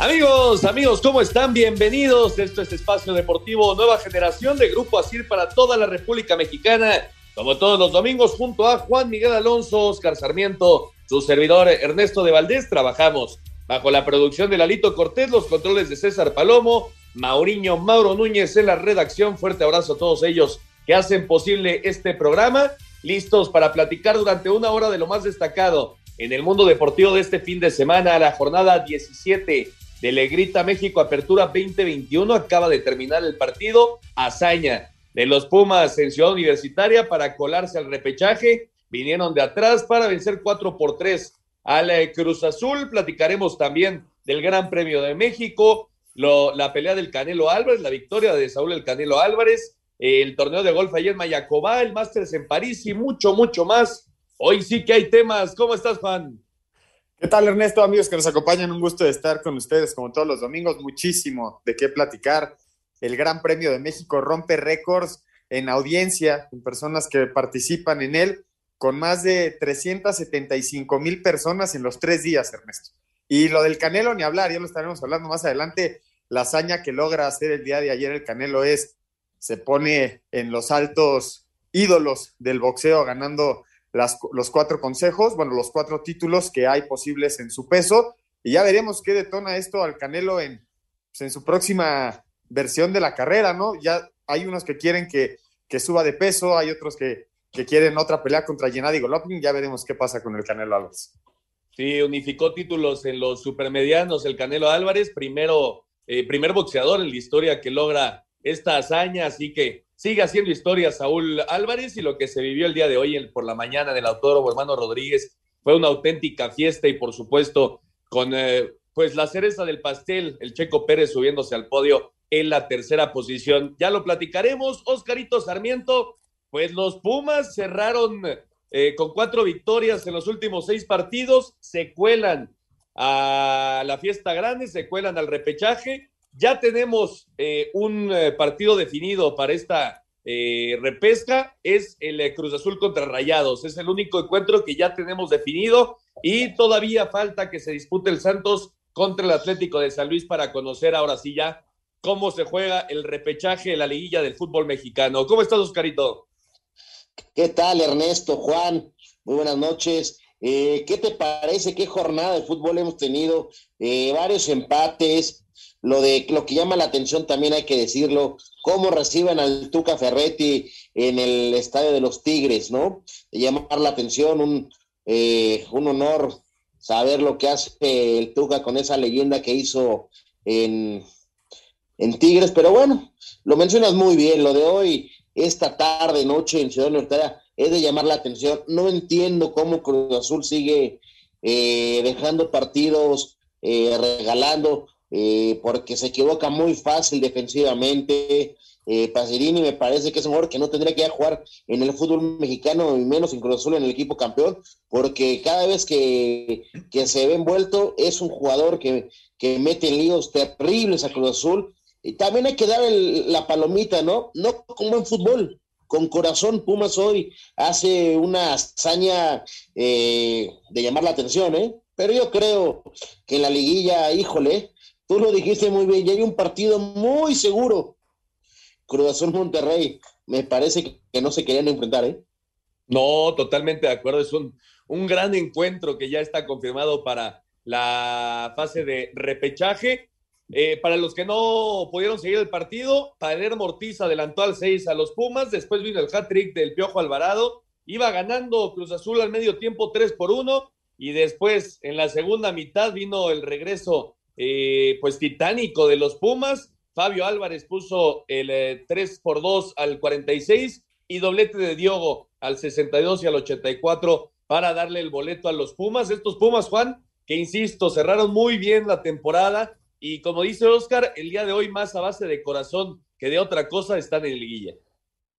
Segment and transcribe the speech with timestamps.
[0.00, 1.52] Amigos, amigos, ¿cómo están?
[1.52, 2.38] Bienvenidos.
[2.38, 7.08] Esto es Espacio Deportivo Nueva Generación de Grupo Asir para toda la República Mexicana.
[7.34, 12.30] Como todos los domingos, junto a Juan Miguel Alonso, Oscar Sarmiento, su servidor Ernesto de
[12.30, 18.14] Valdés, trabajamos bajo la producción de Lalito Cortés, los controles de César Palomo, Mauriño Mauro
[18.14, 19.36] Núñez en la redacción.
[19.36, 22.70] Fuerte abrazo a todos ellos que hacen posible este programa.
[23.02, 27.20] Listos para platicar durante una hora de lo más destacado en el mundo deportivo de
[27.20, 32.32] este fin de semana, la jornada 17 de Legrita México Apertura 2021.
[32.34, 33.98] Acaba de terminar el partido.
[34.14, 38.70] Hazaña de los Pumas en Ciudad Universitaria para colarse al repechaje.
[38.90, 42.88] Vinieron de atrás para vencer 4 por 3 al eh, Cruz Azul.
[42.90, 48.48] Platicaremos también del Gran Premio de México, la pelea del Canelo Álvarez, la victoria de
[48.48, 52.84] Saúl el Canelo Álvarez, el torneo de golf ayer en Mayacobá, el Masters en París
[52.86, 54.08] y mucho, mucho más.
[54.36, 55.54] Hoy sí que hay temas.
[55.54, 56.38] ¿Cómo estás, Juan?
[57.20, 57.82] ¿Qué tal, Ernesto?
[57.82, 60.80] Amigos que nos acompañan, un gusto de estar con ustedes como todos los domingos.
[60.80, 62.56] Muchísimo de qué platicar.
[63.00, 68.44] El Gran Premio de México rompe récords en audiencia, en personas que participan en él,
[68.76, 72.90] con más de 375 mil personas en los tres días, Ernesto.
[73.26, 76.02] Y lo del Canelo, ni hablar, ya lo estaremos hablando más adelante.
[76.28, 78.94] La hazaña que logra hacer el día de ayer el Canelo es,
[79.40, 86.02] se pone en los altos ídolos del boxeo, ganando los cuatro consejos, bueno, los cuatro
[86.02, 88.14] títulos que hay posibles en su peso.
[88.42, 90.66] Y ya veremos qué detona esto al Canelo en,
[91.10, 93.72] pues, en su próxima versión de la carrera, ¿no?
[93.80, 95.36] Ya hay unos que quieren que,
[95.68, 99.52] que suba de peso, hay otros que, que quieren otra pelea contra Gennady Golovkin, ya
[99.52, 101.14] veremos qué pasa con el Canelo Álvarez.
[101.76, 107.16] Sí, unificó títulos en los supermedianos el Canelo Álvarez, primero, eh, primer boxeador en la
[107.16, 112.28] historia que logra esta hazaña, así que sigue haciendo historia Saúl Álvarez y lo que
[112.28, 115.74] se vivió el día de hoy por la mañana en el autódromo hermano Rodríguez fue
[115.74, 120.86] una auténtica fiesta y por supuesto con eh, pues la cereza del pastel, el Checo
[120.86, 123.74] Pérez subiéndose al podio en la tercera posición.
[123.80, 126.14] Ya lo platicaremos, Oscarito Sarmiento,
[126.50, 128.22] pues los Pumas cerraron
[128.70, 132.54] eh, con cuatro victorias en los últimos seis partidos, se cuelan
[132.94, 139.34] a la fiesta grande, se cuelan al repechaje ya tenemos eh, un eh, partido definido
[139.34, 143.64] para esta eh, repesca, es el Cruz Azul contra Rayados.
[143.64, 148.20] Es el único encuentro que ya tenemos definido y todavía falta que se dispute el
[148.20, 151.64] Santos contra el Atlético de San Luis para conocer ahora sí ya
[152.00, 155.26] cómo se juega el repechaje de la liguilla del fútbol mexicano.
[155.26, 156.28] ¿Cómo estás, Oscarito?
[157.34, 158.92] ¿Qué tal, Ernesto, Juan?
[159.24, 160.20] Muy buenas noches.
[160.40, 161.74] ¿Qué te parece?
[161.74, 163.50] ¿Qué jornada de fútbol hemos tenido?
[163.78, 165.44] varios empates,
[165.82, 169.96] lo de lo que llama la atención también hay que decirlo, cómo reciben al Tuca
[169.96, 173.04] Ferretti en el estadio de los Tigres, ¿no?
[173.30, 174.70] Llamar la atención, un,
[175.06, 176.40] eh, un honor
[176.78, 180.08] saber lo que hace el Tuca con esa leyenda que hizo
[180.44, 181.04] en,
[181.98, 183.12] en Tigres, pero bueno,
[183.44, 187.80] lo mencionas muy bien, lo de hoy, esta tarde, noche en Ciudad Universitaria, es de
[187.80, 188.60] llamar la atención.
[188.68, 191.00] No entiendo cómo Cruz Azul sigue
[191.42, 198.56] eh, dejando partidos, eh, regalando eh, porque se equivoca muy fácil defensivamente.
[198.90, 201.92] Eh, Pacerini me parece que es un jugador que no tendría que jugar en el
[201.92, 206.64] fútbol mexicano y menos en Cruz Azul en el equipo campeón, porque cada vez que,
[207.04, 211.74] se ve envuelto es un jugador que, que mete líos terribles a Cruz Azul.
[212.02, 214.30] Y también hay que dar la palomita, ¿no?
[214.32, 216.64] No con buen fútbol, con corazón.
[216.64, 219.44] Pumas hoy hace una hazaña
[219.74, 221.74] eh, de llamar la atención, ¿eh?
[221.94, 222.84] Pero yo creo
[223.26, 224.70] que la liguilla, híjole,
[225.08, 227.96] Tú lo dijiste muy bien, y hay un partido muy seguro
[228.86, 232.22] Cruz Azul Monterrey, me parece que no se querían enfrentar, ¿eh?
[232.86, 234.20] No, totalmente de acuerdo.
[234.20, 240.10] Es un, un gran encuentro que ya está confirmado para la fase de repechaje.
[240.50, 244.94] Eh, para los que no pudieron seguir el partido, Palermo Ortiz adelantó al 6 a
[244.94, 249.58] los Pumas, después vino el hat-trick del Piojo Alvarado, iba ganando Cruz Azul al medio
[249.58, 255.18] tiempo 3 por 1 y después en la segunda mitad vino el regreso eh, pues
[255.18, 261.18] titánico de los Pumas, Fabio Álvarez puso el 3 eh, por 2 al 46 y
[261.18, 266.10] doblete de Diogo al 62 y al 84 para darle el boleto a los Pumas.
[266.10, 271.30] Estos Pumas, Juan, que insisto, cerraron muy bien la temporada y como dice Oscar, el
[271.30, 274.74] día de hoy más a base de corazón que de otra cosa están en liguilla.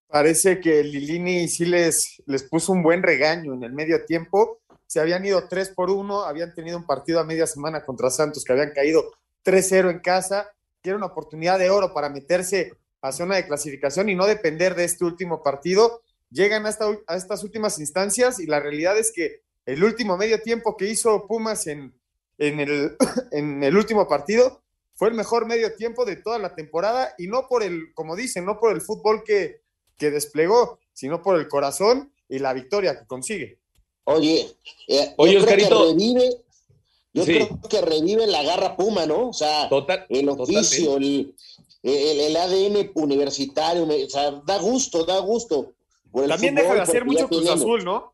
[0.08, 4.60] Parece que Lilini sí les, les puso un buen regaño en el medio tiempo.
[4.90, 8.42] Se habían ido 3 por 1, habían tenido un partido a media semana contra Santos
[8.42, 9.12] que habían caído
[9.44, 10.50] 3-0 en casa,
[10.82, 14.74] que era una oportunidad de oro para meterse a zona de clasificación y no depender
[14.74, 16.02] de este último partido.
[16.30, 16.76] Llegan a,
[17.06, 21.24] a estas últimas instancias y la realidad es que el último medio tiempo que hizo
[21.28, 21.94] Pumas en,
[22.40, 24.60] el, último partido,
[24.96, 28.44] fue el mejor medio tiempo de toda la temporada y no por el, como dicen,
[28.44, 29.62] no por el fútbol que
[29.98, 33.59] desplegó, sino por el corazón y la victoria que consigue.
[34.04, 34.50] Oye,
[34.88, 36.36] eh, Oye yo creo que revive,
[37.12, 39.28] yo creo que revive la garra Puma, ¿no?
[39.28, 39.68] O sea,
[40.08, 41.34] el oficio, el,
[41.82, 45.72] el, ADN universitario, o sea, da gusto, da gusto.
[46.12, 48.12] También deja de hacer mucho Cruz Azul, ¿no?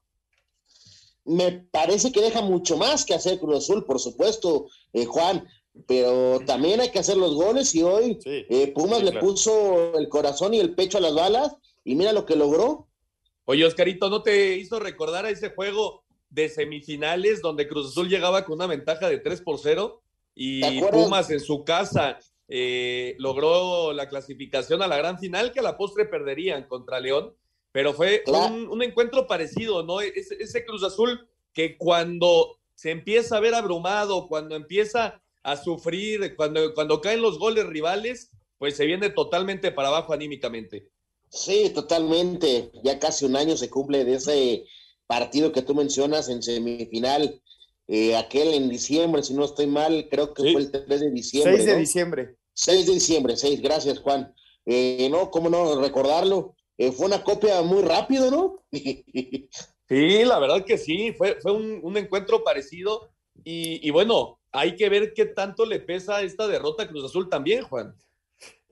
[1.26, 5.46] me parece que deja mucho más que hacer Cruz Azul, por supuesto, eh, Juan,
[5.86, 10.54] pero también hay que hacer los goles y hoy eh, Pumas le puso el corazón
[10.54, 11.54] y el pecho a las balas
[11.84, 12.85] y mira lo que logró.
[13.46, 18.44] Oye, Oscarito, ¿no te hizo recordar a ese juego de semifinales donde Cruz Azul llegaba
[18.44, 20.02] con una ventaja de 3 por 0
[20.34, 25.62] y Pumas en su casa eh, logró la clasificación a la gran final que a
[25.62, 27.34] la postre perderían contra León?
[27.76, 30.00] pero fue un, encuentro parecido, ¿no?
[30.00, 36.72] Ese, Cruz Azul que cuando se empieza a ver abrumado, cuando empieza a sufrir, cuando,
[36.72, 40.88] cuando caen los goles rivales, pues se viene totalmente para abajo anímicamente.
[41.30, 42.70] Sí, totalmente.
[42.82, 44.64] Ya casi un año se cumple de ese
[45.06, 47.40] partido que tú mencionas en semifinal,
[47.88, 51.56] eh, aquel en diciembre, si no estoy mal, creo que fue el 3 de diciembre.
[51.56, 52.36] 6 de diciembre.
[52.54, 54.34] 6 de diciembre, 6, gracias Juan.
[54.64, 56.56] Eh, no, cómo no recordarlo.
[56.78, 58.64] Eh, fue una copia muy rápido, ¿no?
[58.72, 63.10] sí, la verdad que sí, fue, fue un, encuentro parecido
[63.44, 67.62] y, bueno, hay que ver qué tanto le pesa esta derrota a Cruz Azul también,
[67.62, 67.94] Juan.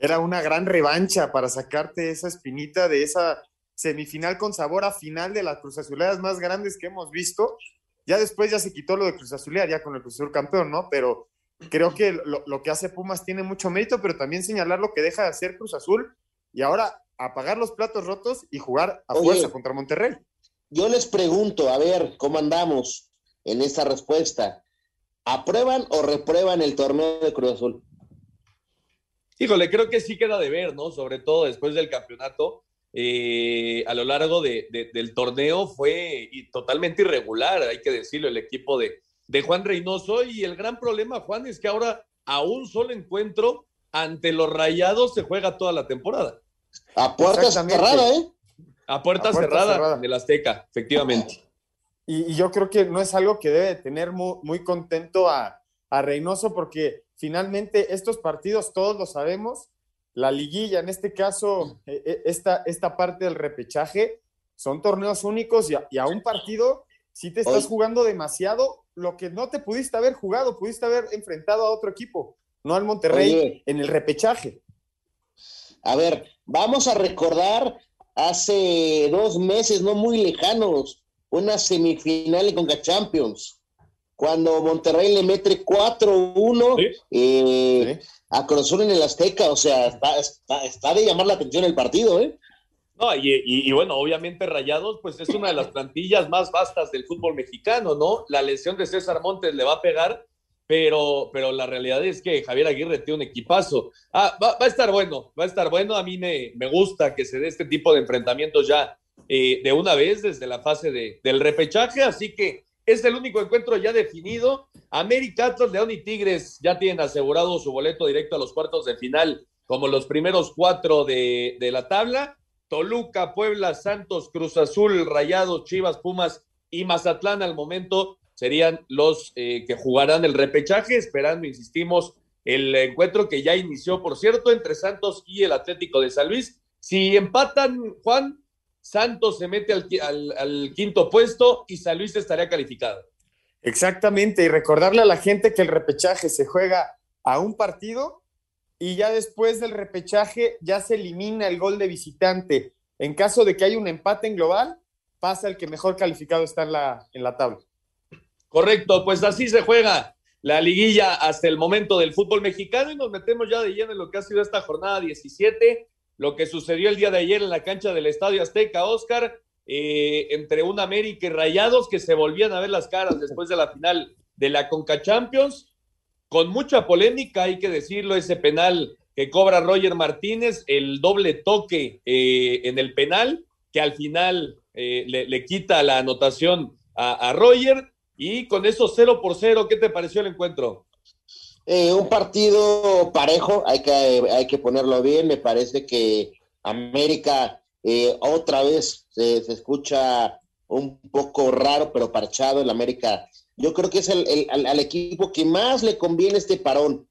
[0.05, 3.43] Era una gran revancha para sacarte esa espinita de esa
[3.75, 7.57] semifinal con sabor a final de las Cruz Azuleadas más grandes que hemos visto.
[8.05, 10.71] Ya después ya se quitó lo de Cruz Azulear, ya con el Cruz Azul campeón,
[10.71, 10.89] ¿no?
[10.91, 11.31] Pero
[11.71, 15.01] creo que lo, lo, que hace Pumas tiene mucho mérito, pero también señalar lo que
[15.01, 16.15] deja de hacer Cruz Azul.
[16.53, 20.19] Y ahora apagar los platos rotos y jugar a fuerza contra Monterrey.
[20.69, 23.11] Yo les pregunto, a ver, ¿cómo andamos
[23.43, 24.63] en esta respuesta?
[25.25, 27.83] ¿Aprueban o reprueban el torneo de Cruz Azul?
[29.39, 30.91] Híjole, creo que sí queda de ver, ¿no?
[30.91, 32.63] Sobre todo después del campeonato.
[32.93, 39.01] Eh, a lo largo del torneo fue totalmente irregular, hay que decirlo, el equipo de,
[39.27, 40.23] de Juan Reynoso.
[40.23, 45.15] Y el gran problema, Juan, es que ahora a un solo encuentro ante los rayados
[45.15, 46.41] se juega toda la temporada.
[46.97, 48.29] A puerta cerrada, ¿eh?
[48.87, 51.43] A puerta, cerrada, del Azteca, efectivamente.
[52.07, 56.53] Y, yo creo que no es algo que debe tener muy, contento a, a, Reynoso
[56.53, 59.69] porque finalmente estos partidos, todos lo sabemos,
[60.15, 64.21] la liguilla, en este caso, e, e, esta, esta parte del repechaje,
[64.57, 69.51] son torneos únicos y a, un partido, si te estás jugando demasiado, lo que no
[69.51, 73.89] te pudiste haber jugado, pudiste haber enfrentado a otro equipo, no al Monterrey en el
[73.89, 74.63] repechaje.
[75.83, 77.77] A ver, vamos a recordar
[78.15, 83.61] hace dos meses, no muy lejanos, una semifinal con Champions,
[84.17, 89.99] cuando Monterrey le mete 4-1 eh, a Cruz en el Azteca, o sea,
[90.65, 92.39] está, de llamar la atención el partido, ¿eh?
[92.97, 97.05] No, y, y, bueno, obviamente Rayados, pues es una de las plantillas más vastas del
[97.07, 98.25] fútbol mexicano, ¿no?
[98.29, 100.25] La lesión de César Montes le va a pegar,
[100.69, 103.91] pero, pero la realidad es que Javier Aguirre tiene un equipazo.
[104.13, 105.97] Ah, va, a estar bueno, va a estar bueno.
[105.97, 108.97] A mí me, me gusta que se dé este tipo de enfrentamientos ya
[109.29, 113.41] eh, de una vez desde la fase de, del repechaje, así que es el único
[113.41, 114.69] encuentro ya definido.
[114.91, 118.97] América, Atlas, León y Tigres ya tienen asegurado su boleto directo a los cuartos de
[118.97, 122.39] final, como los primeros cuatro de, la tabla.
[122.69, 129.65] Toluca, Puebla, Santos, Cruz Azul, Rayados, Chivas, Pumas y Mazatlán al momento serían los eh,
[129.67, 132.15] que jugarán el repechaje, esperando, insistimos,
[132.45, 136.61] el encuentro que ya inició, por cierto, entre Santos y el Atlético de San Luis.
[136.81, 138.44] Si empatan, Juan,
[138.85, 143.01] Santos se mete al, al, al quinto puesto y San Luis estaría calificado.
[143.63, 148.23] Exactamente, y recordarle a la gente que el repechaje se juega a un partido
[148.79, 152.75] y ya después del repechaje ya se elimina el gol de visitante.
[152.99, 154.79] En caso de que haya un empate en global,
[155.19, 157.61] pasa el que mejor calificado está en la, en la tabla.
[158.51, 163.11] Correcto, pues así se juega la liguilla hasta el momento del fútbol mexicano y nos
[163.11, 166.89] metemos ya de lleno en lo que ha sido esta jornada 17, lo que sucedió
[166.89, 171.27] el día de ayer en la cancha del Estadio Azteca, Oscar, eh, entre un América
[171.27, 174.69] y Rayados que se volvían a ver las caras después de la final de la
[174.69, 175.73] Conca Champions,
[176.29, 182.01] con mucha polémica, hay que decirlo, ese penal que cobra Roger Martínez, el doble toque
[182.05, 187.93] eh, en el penal, que al final eh, le, quita la anotación a, a, Roger,
[188.17, 190.87] y con eso 0 por 0, ¿qué te pareció el encuentro?
[191.67, 198.17] Eh, un partido parejo, hay que, hay que ponerlo bien, me parece que América eh,
[198.21, 203.29] otra vez se, escucha un poco raro, pero parchado el América.
[203.57, 207.07] Yo creo que es el, el, al, al, equipo que más le conviene este parón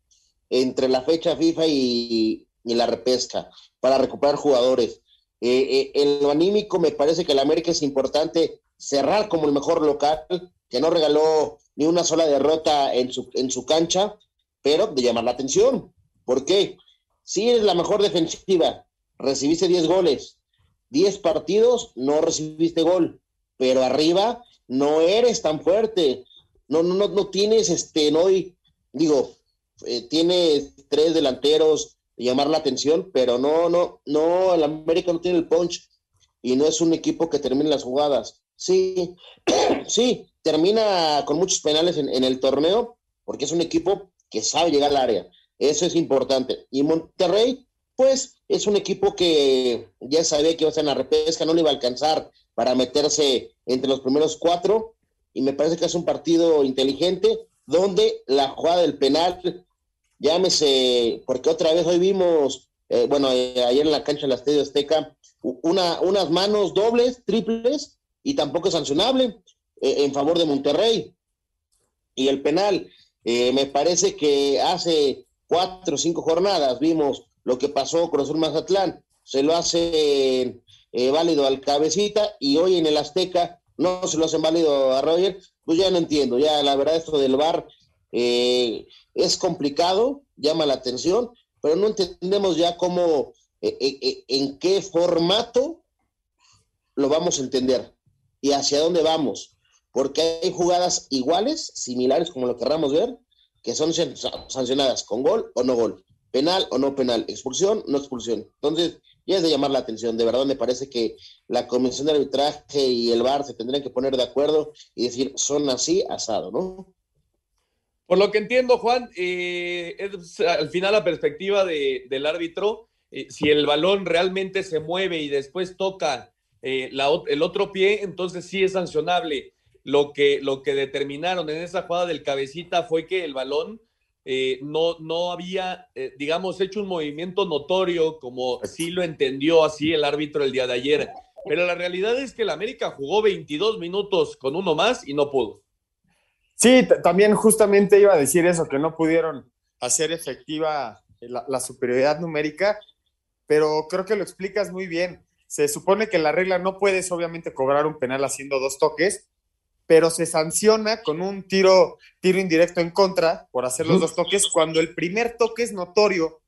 [0.49, 5.01] entre la fecha FIFA y, y la repesca para recuperar jugadores.
[5.41, 9.51] Eh, eh, en lo anímico me parece que el América es importante cerrar como el
[9.51, 10.25] mejor local,
[10.69, 14.15] que no regaló ni una sola derrota en su, en su cancha,
[14.63, 15.93] pero de llamar la atención.
[16.25, 16.77] ¿Por qué?
[17.21, 18.87] Si eres la mejor defensiva,
[19.19, 20.39] recibiste 10 goles,
[20.89, 23.21] 10 partidos, no recibiste gol,
[23.57, 26.25] pero arriba no eres tan fuerte,
[26.67, 28.25] no, no, no, no tienes, este, no,
[28.91, 29.31] digo,
[29.85, 35.39] eh, tienes tres delanteros, llamar la atención, pero no, no, no, el América no tiene
[35.39, 35.89] el punch
[36.41, 38.41] y no es un equipo que termine las jugadas.
[38.55, 39.15] Sí,
[39.87, 44.71] sí, termina con muchos penales en, en, el torneo, porque es un equipo que sabe
[44.71, 45.27] llegar al área.
[45.59, 46.65] Eso es importante.
[46.71, 50.95] Y Monterrey, pues, es un equipo que ya sabía que iba a ser en la
[50.95, 54.95] repesca, no le iba a alcanzar para meterse entre los primeros cuatro.
[55.35, 59.63] Y me parece que es un partido inteligente, donde la jugada del penal
[60.17, 64.63] llámese, porque otra vez hoy vimos, eh, bueno, eh, ayer en la cancha del Estadio
[64.63, 69.37] Azteca, una, unas manos dobles, triples, y tampoco es sancionable
[69.79, 71.13] eh, en favor de Monterrey.
[72.15, 72.89] Y el penal,
[73.23, 78.37] eh, me parece que hace cuatro o cinco jornadas vimos lo que pasó con Azul
[78.37, 80.59] Mazatlán, se lo hace
[81.11, 85.39] válido al cabecita y hoy en el Azteca no se lo hacen válido a Roger,
[85.65, 87.67] pues ya no entiendo, ya la verdad esto del VAR
[88.11, 94.81] eh, es complicado, llama la atención, pero no entendemos ya cómo, eh, eh, en qué
[94.81, 95.81] formato
[96.95, 97.95] lo vamos a entender
[98.41, 99.52] y hacia dónde vamos,
[99.93, 103.17] porque hay jugadas iguales, similares como lo querramos ver,
[103.61, 108.49] que son sancionadas con gol o no gol, penal o no penal, expulsión, no expulsión.
[108.55, 110.17] Entonces, ya es de llamar la atención.
[110.17, 111.15] De verdad me parece que
[111.47, 115.31] la Comisión de Arbitraje y el VAR se tendrían que poner de acuerdo y decir,
[115.35, 116.93] son así, asado, ¿no?
[118.05, 123.27] Por lo que entiendo, Juan, eh, es al final la perspectiva de, del árbitro, eh,
[123.29, 128.63] si el balón realmente se mueve y después toca eh, el otro pie, entonces sí
[128.63, 129.53] es sancionable.
[129.83, 133.81] Lo que, lo que determinaron en esa jugada del cabecita fue que el balón
[134.25, 140.05] eh, no, no había, digamos, hecho un movimiento notorio como sí lo entendió así el
[140.05, 141.09] árbitro el día de ayer.
[141.45, 145.29] Pero la realidad es que el América jugó 22 minutos con uno más y no
[145.29, 145.61] pudo.
[146.55, 152.19] Sí, también justamente iba a decir eso, que no pudieron hacer efectiva la, la, superioridad
[152.19, 152.79] numérica,
[153.45, 155.25] pero creo que lo explicas muy bien.
[155.47, 159.27] Se supone que la regla no puedes obviamente cobrar un penal haciendo dos toques,
[159.85, 164.47] pero se sanciona con un tiro, tiro indirecto en contra por hacer los dos toques
[164.47, 166.39] cuando el primer toque es notorio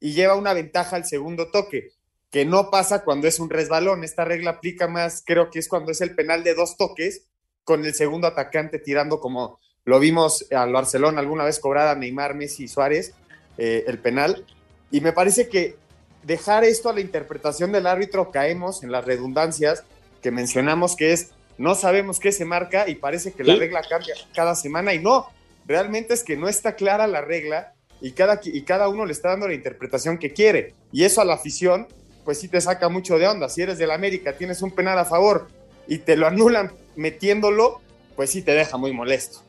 [0.00, 1.92] y lleva una ventaja al segundo toque,
[2.30, 4.04] que no pasa cuando es un resbalón.
[4.04, 7.26] Esta regla aplica más, creo que es cuando es el penal de dos toques
[7.64, 12.34] con el segundo atacante tirando como lo vimos al Barcelona alguna vez cobrar a Neymar,
[12.34, 13.14] Messi y Suárez
[13.58, 14.44] eh, el penal.
[14.90, 15.76] Y me parece que
[16.22, 19.84] dejar esto a la interpretación del árbitro caemos en las redundancias
[20.22, 23.50] que mencionamos que es no sabemos qué se marca y parece que ¿Sí?
[23.50, 25.28] la regla cambia cada semana y no,
[25.66, 29.30] realmente es que no está clara la regla y cada, y cada uno le está
[29.30, 30.74] dando la interpretación que quiere.
[30.92, 31.88] Y eso a la afición,
[32.24, 33.48] pues sí te saca mucho de onda.
[33.48, 35.48] Si eres del América, tienes un penal a favor
[35.86, 37.80] y te lo anulan metiéndolo,
[38.16, 39.40] pues sí te deja muy molesto.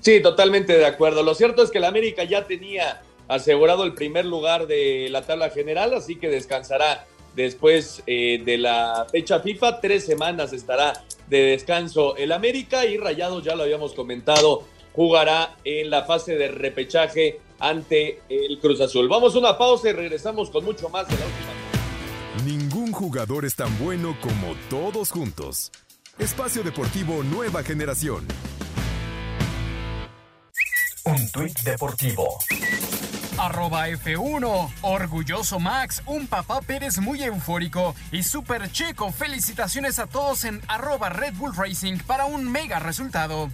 [0.00, 1.22] Sí, totalmente de acuerdo.
[1.22, 5.50] Lo cierto es que el América ya tenía asegurado el primer lugar de la tabla
[5.50, 9.80] general, así que descansará después eh, de la fecha FIFA.
[9.80, 10.92] Tres semanas estará
[11.28, 16.48] de descanso el América y Rayados, ya lo habíamos comentado, jugará en la fase de
[16.48, 19.08] repechaje ante el Cruz Azul.
[19.08, 21.64] Vamos a una pausa y regresamos con mucho más de la última.
[22.44, 25.70] Ningún jugador es tan bueno como todos juntos.
[26.18, 28.26] Espacio Deportivo Nueva Generación.
[31.04, 32.38] Un tuit deportivo.
[33.44, 34.70] Arroba F1.
[34.80, 39.12] Orgulloso Max, un papá Pérez muy eufórico y super checo.
[39.12, 43.50] Felicitaciones a todos en arroba Red Bull Racing para un mega resultado.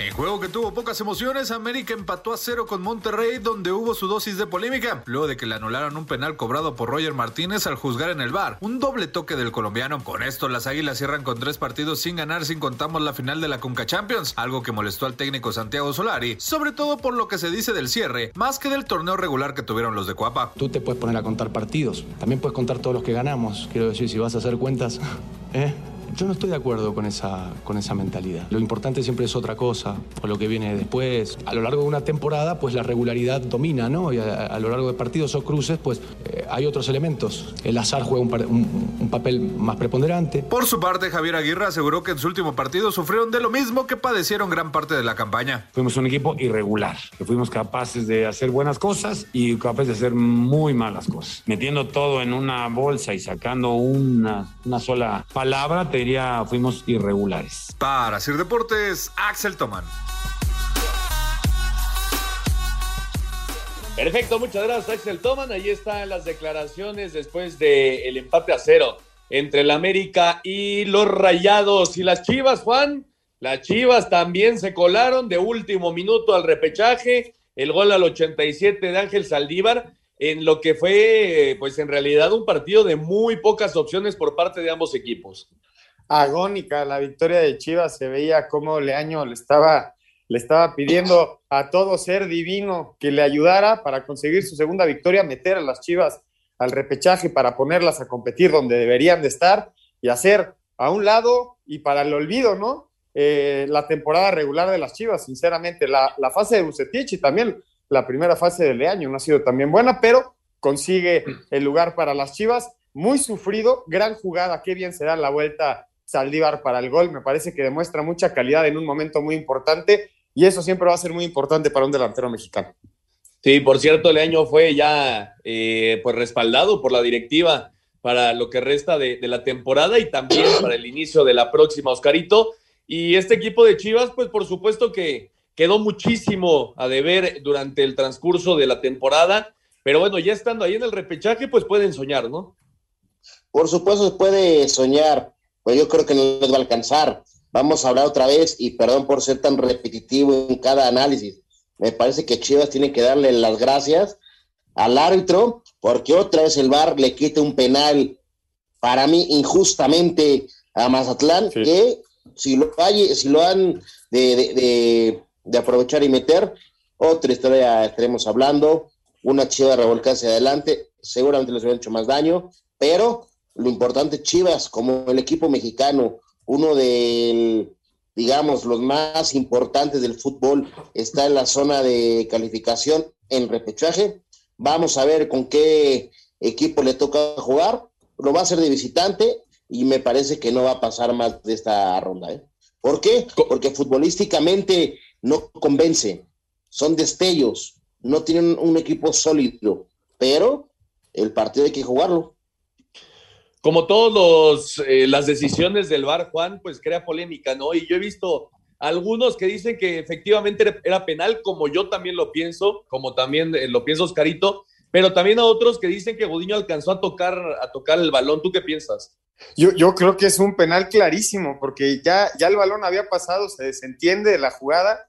[0.00, 4.06] En juego que tuvo pocas emociones, América empató a cero con Monterrey, donde hubo su
[4.06, 7.74] dosis de polémica, luego de que le anularon un penal cobrado por Roger Martínez al
[7.74, 8.56] juzgar en el bar.
[8.62, 10.02] Un doble toque del colombiano.
[10.02, 13.48] Con esto, las águilas cierran con tres partidos sin ganar, sin contamos la final de
[13.48, 17.36] la Conca Champions, algo que molestó al técnico Santiago Solari, sobre todo por lo que
[17.36, 20.52] se dice del cierre, más que del torneo regular que tuvieron los de Cuapa.
[20.56, 23.68] Tú te puedes poner a contar partidos, también puedes contar todos los que ganamos.
[23.70, 24.98] Quiero decir, si vas a hacer cuentas,
[25.52, 25.74] ¿eh?
[26.16, 28.46] Yo no estoy de acuerdo con esa, con esa mentalidad.
[28.50, 31.38] Lo importante siempre es otra cosa, o lo que viene después.
[31.46, 34.12] A lo largo de una temporada, pues la regularidad domina, ¿no?
[34.12, 37.54] Y a, a lo largo de partidos o cruces, pues eh, hay otros elementos.
[37.64, 40.42] El azar juega un, un, un, papel más preponderante.
[40.42, 43.86] Por su parte, Javier Aguirre aseguró que en su último partido sufrieron de lo mismo
[43.86, 45.68] que padecieron gran parte de la campaña.
[45.72, 50.14] Fuimos un equipo irregular, que fuimos capaces de hacer buenas cosas y capaces de hacer
[50.14, 51.42] muy malas cosas.
[51.46, 57.74] Metiendo todo en una bolsa y sacando una, una sola palabra, te diría fuimos irregulares.
[57.78, 59.84] Para Sir Deportes, Axel Toman.
[63.96, 65.52] Perfecto, muchas gracias Axel Toman.
[65.52, 68.96] Ahí están las declaraciones después del el empate a cero
[69.28, 71.98] entre el América y los Rayados.
[71.98, 73.06] Y las Chivas, Juan,
[73.38, 77.34] las Chivas también se colaron de último minuto al repechaje.
[77.56, 82.46] El gol al 87 de Ángel Saldívar en lo que fue, pues en realidad, un
[82.46, 85.48] partido de muy pocas opciones por parte de ambos equipos
[86.10, 87.96] agónica la victoria de Chivas.
[87.96, 89.94] Se veía cómo Leaño le estaba,
[90.28, 95.22] le estaba pidiendo a todo ser divino que le ayudara para conseguir su segunda victoria,
[95.22, 96.20] meter a las Chivas
[96.58, 101.58] al repechaje para ponerlas a competir donde deberían de estar y hacer a un lado
[101.64, 102.90] y para el olvido, ¿no?
[103.14, 107.62] Eh, la temporada regular de las Chivas, sinceramente, la, la fase de Bucetich y también
[107.88, 112.14] la primera fase de Leaño no ha sido también buena, pero consigue el lugar para
[112.14, 112.72] las Chivas.
[112.92, 117.12] Muy sufrido, gran jugada, qué bien se da la vuelta Saldívar para el gol.
[117.12, 120.94] Me parece que demuestra mucha calidad en un momento muy importante y eso siempre va
[120.94, 122.74] a ser muy importante para un delantero mexicano.
[123.44, 127.70] Sí, por cierto, Leaño fue ya eh, pues respaldado por la directiva
[128.00, 131.52] para lo que resta de, de, la temporada y también para el inicio de la
[131.52, 132.54] próxima, Oscarito.
[132.88, 137.94] Y este equipo de Chivas, pues por supuesto que quedó muchísimo a deber durante el
[137.94, 142.28] transcurso de la temporada, pero bueno, ya estando ahí en el repechaje, pues pueden soñar,
[142.28, 142.56] ¿no?
[143.52, 147.22] Por supuesto, se puede soñar pues yo creo que no les va a alcanzar.
[147.52, 151.40] Vamos a hablar otra vez y perdón por ser tan repetitivo en cada análisis.
[151.78, 154.18] Me parece que Chivas tiene que darle las gracias
[154.74, 158.18] al árbitro porque otra vez el VAR le quita un penal
[158.78, 161.62] para mí injustamente a Mazatlán sí.
[161.62, 162.02] que
[162.34, 166.54] si lo, hay, si lo han de, de, de, de, aprovechar y meter,
[166.96, 168.90] otra historia estaremos hablando,
[169.22, 175.04] una chiva revolcarse adelante, seguramente les hubiera hecho más daño, pero lo importante, Chivas, como
[175.08, 177.72] el equipo mexicano, uno de,
[178.14, 184.22] digamos, los más importantes del fútbol, está en la zona de calificación en repechaje.
[184.56, 186.10] Vamos a ver con qué
[186.40, 187.88] equipo le toca jugar.
[188.18, 191.42] Lo va a hacer de visitante y me parece que no va a pasar más
[191.42, 192.32] de esta ronda.
[192.32, 192.42] ¿eh?
[192.80, 193.26] ¿Por qué?
[193.48, 196.26] Porque futbolísticamente no convence.
[196.68, 197.76] Son destellos.
[198.00, 199.86] No tienen un equipo sólido.
[200.18, 200.68] Pero
[201.12, 202.36] el partido hay que jugarlo
[203.60, 207.74] como todas eh, las decisiones del VAR, Juan, pues crea polémica, ¿no?
[207.74, 212.32] Y yo he visto algunos que dicen que efectivamente era penal, como yo también lo
[212.32, 216.56] pienso, como también eh, lo pienso Oscarito, pero también a otros que dicen que Gudiño
[216.56, 218.40] alcanzó a tocar, a tocar el balón.
[218.42, 219.18] ¿Tú qué piensas?
[219.56, 223.48] Yo, yo creo que es un penal clarísimo, porque ya, ya el balón había pasado,
[223.48, 225.06] se desentiende de la jugada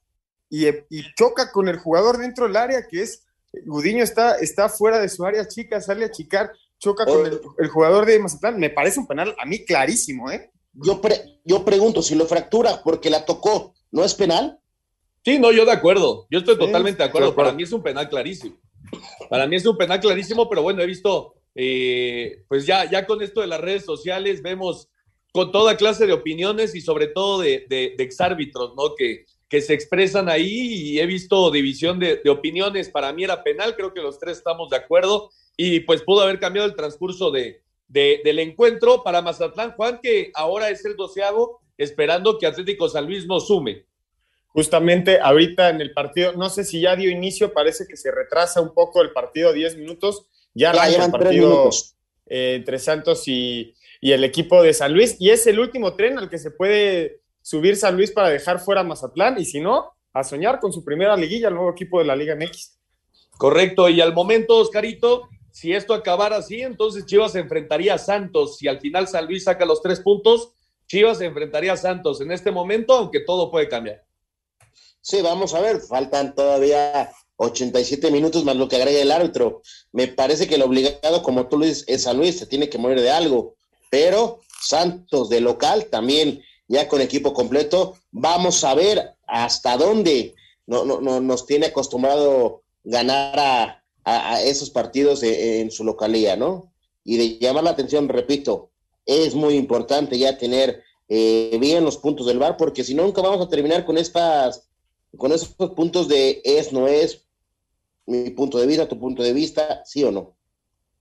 [0.50, 3.26] y, y choca con el jugador dentro del área, que es
[3.66, 6.52] Gudiño está, está fuera de su área chica, sale a chicar
[6.82, 8.60] choca con el, el, jugador de Mazatlán.
[8.60, 10.52] Me parece un penal a mí clarísimo, ¿eh?
[10.74, 14.60] Yo, pre, yo pregunto, si lo fractura porque la tocó, ¿no es penal?
[15.24, 16.26] Sí, no, yo de acuerdo.
[16.30, 17.36] Yo estoy totalmente de acuerdo.
[17.36, 18.58] Para mí es un penal clarísimo.
[19.30, 23.22] Para mí es un penal clarísimo, pero bueno, he visto, eh, pues ya, ya con
[23.22, 24.90] esto de las redes sociales vemos
[25.32, 28.96] con toda clase de opiniones y sobre todo de, de, de exárbitros, ¿no?
[28.96, 32.90] Que, que se expresan ahí y he visto división de, de, opiniones.
[32.90, 35.30] Para mí era penal, creo que los tres estamos de acuerdo
[35.64, 40.32] y pues pudo haber cambiado el transcurso de, de, del encuentro para Mazatlán, Juan, que
[40.34, 43.86] ahora es el doceavo, esperando que Atlético San Luis no sume.
[44.48, 48.60] Justamente ahorita en el partido, no sé si ya dio inicio, parece que se retrasa
[48.60, 51.70] un poco el partido 10 minutos, ya, Ya el llevan tres partido
[52.26, 56.18] eh, entre Santos y, y el equipo de San Luis, y es el último tren
[56.18, 59.92] al que se puede subir San Luis para dejar fuera a Mazatlán, y si no,
[60.12, 62.80] a soñar con su primera liguilla, el nuevo equipo de la Liga MX.
[63.38, 68.58] Correcto, y al momento, Oscarito, si esto acabara así, entonces Chivas se enfrentaría a Santos.
[68.58, 70.54] Si al final San Luis saca los tres puntos,
[70.88, 74.04] Chivas se enfrentaría a Santos en este momento, aunque todo puede cambiar.
[75.02, 79.62] Sí, vamos a ver, faltan todavía 87 minutos más lo que agrega el árbitro.
[79.92, 82.78] Me parece que el obligado, como tú lo dices, es San Luis, se tiene que
[82.78, 83.56] morir de algo.
[83.90, 90.36] Pero Santos de local también, ya con equipo completo, vamos a ver hasta dónde
[90.68, 93.81] no, no, no- nos tiene acostumbrado ganar a,
[94.34, 96.74] a- esos partidos en su localía, ¿no?
[97.04, 98.72] Y de llamar la atención, repito,
[99.06, 103.22] es muy importante ya tener eh, bien los puntos del bar, porque si no, nunca
[103.22, 104.70] vamos a terminar con estas
[105.18, 107.26] con esos puntos de es, no es,
[108.06, 110.36] mi punto de vista, tu punto de vista, sí o no.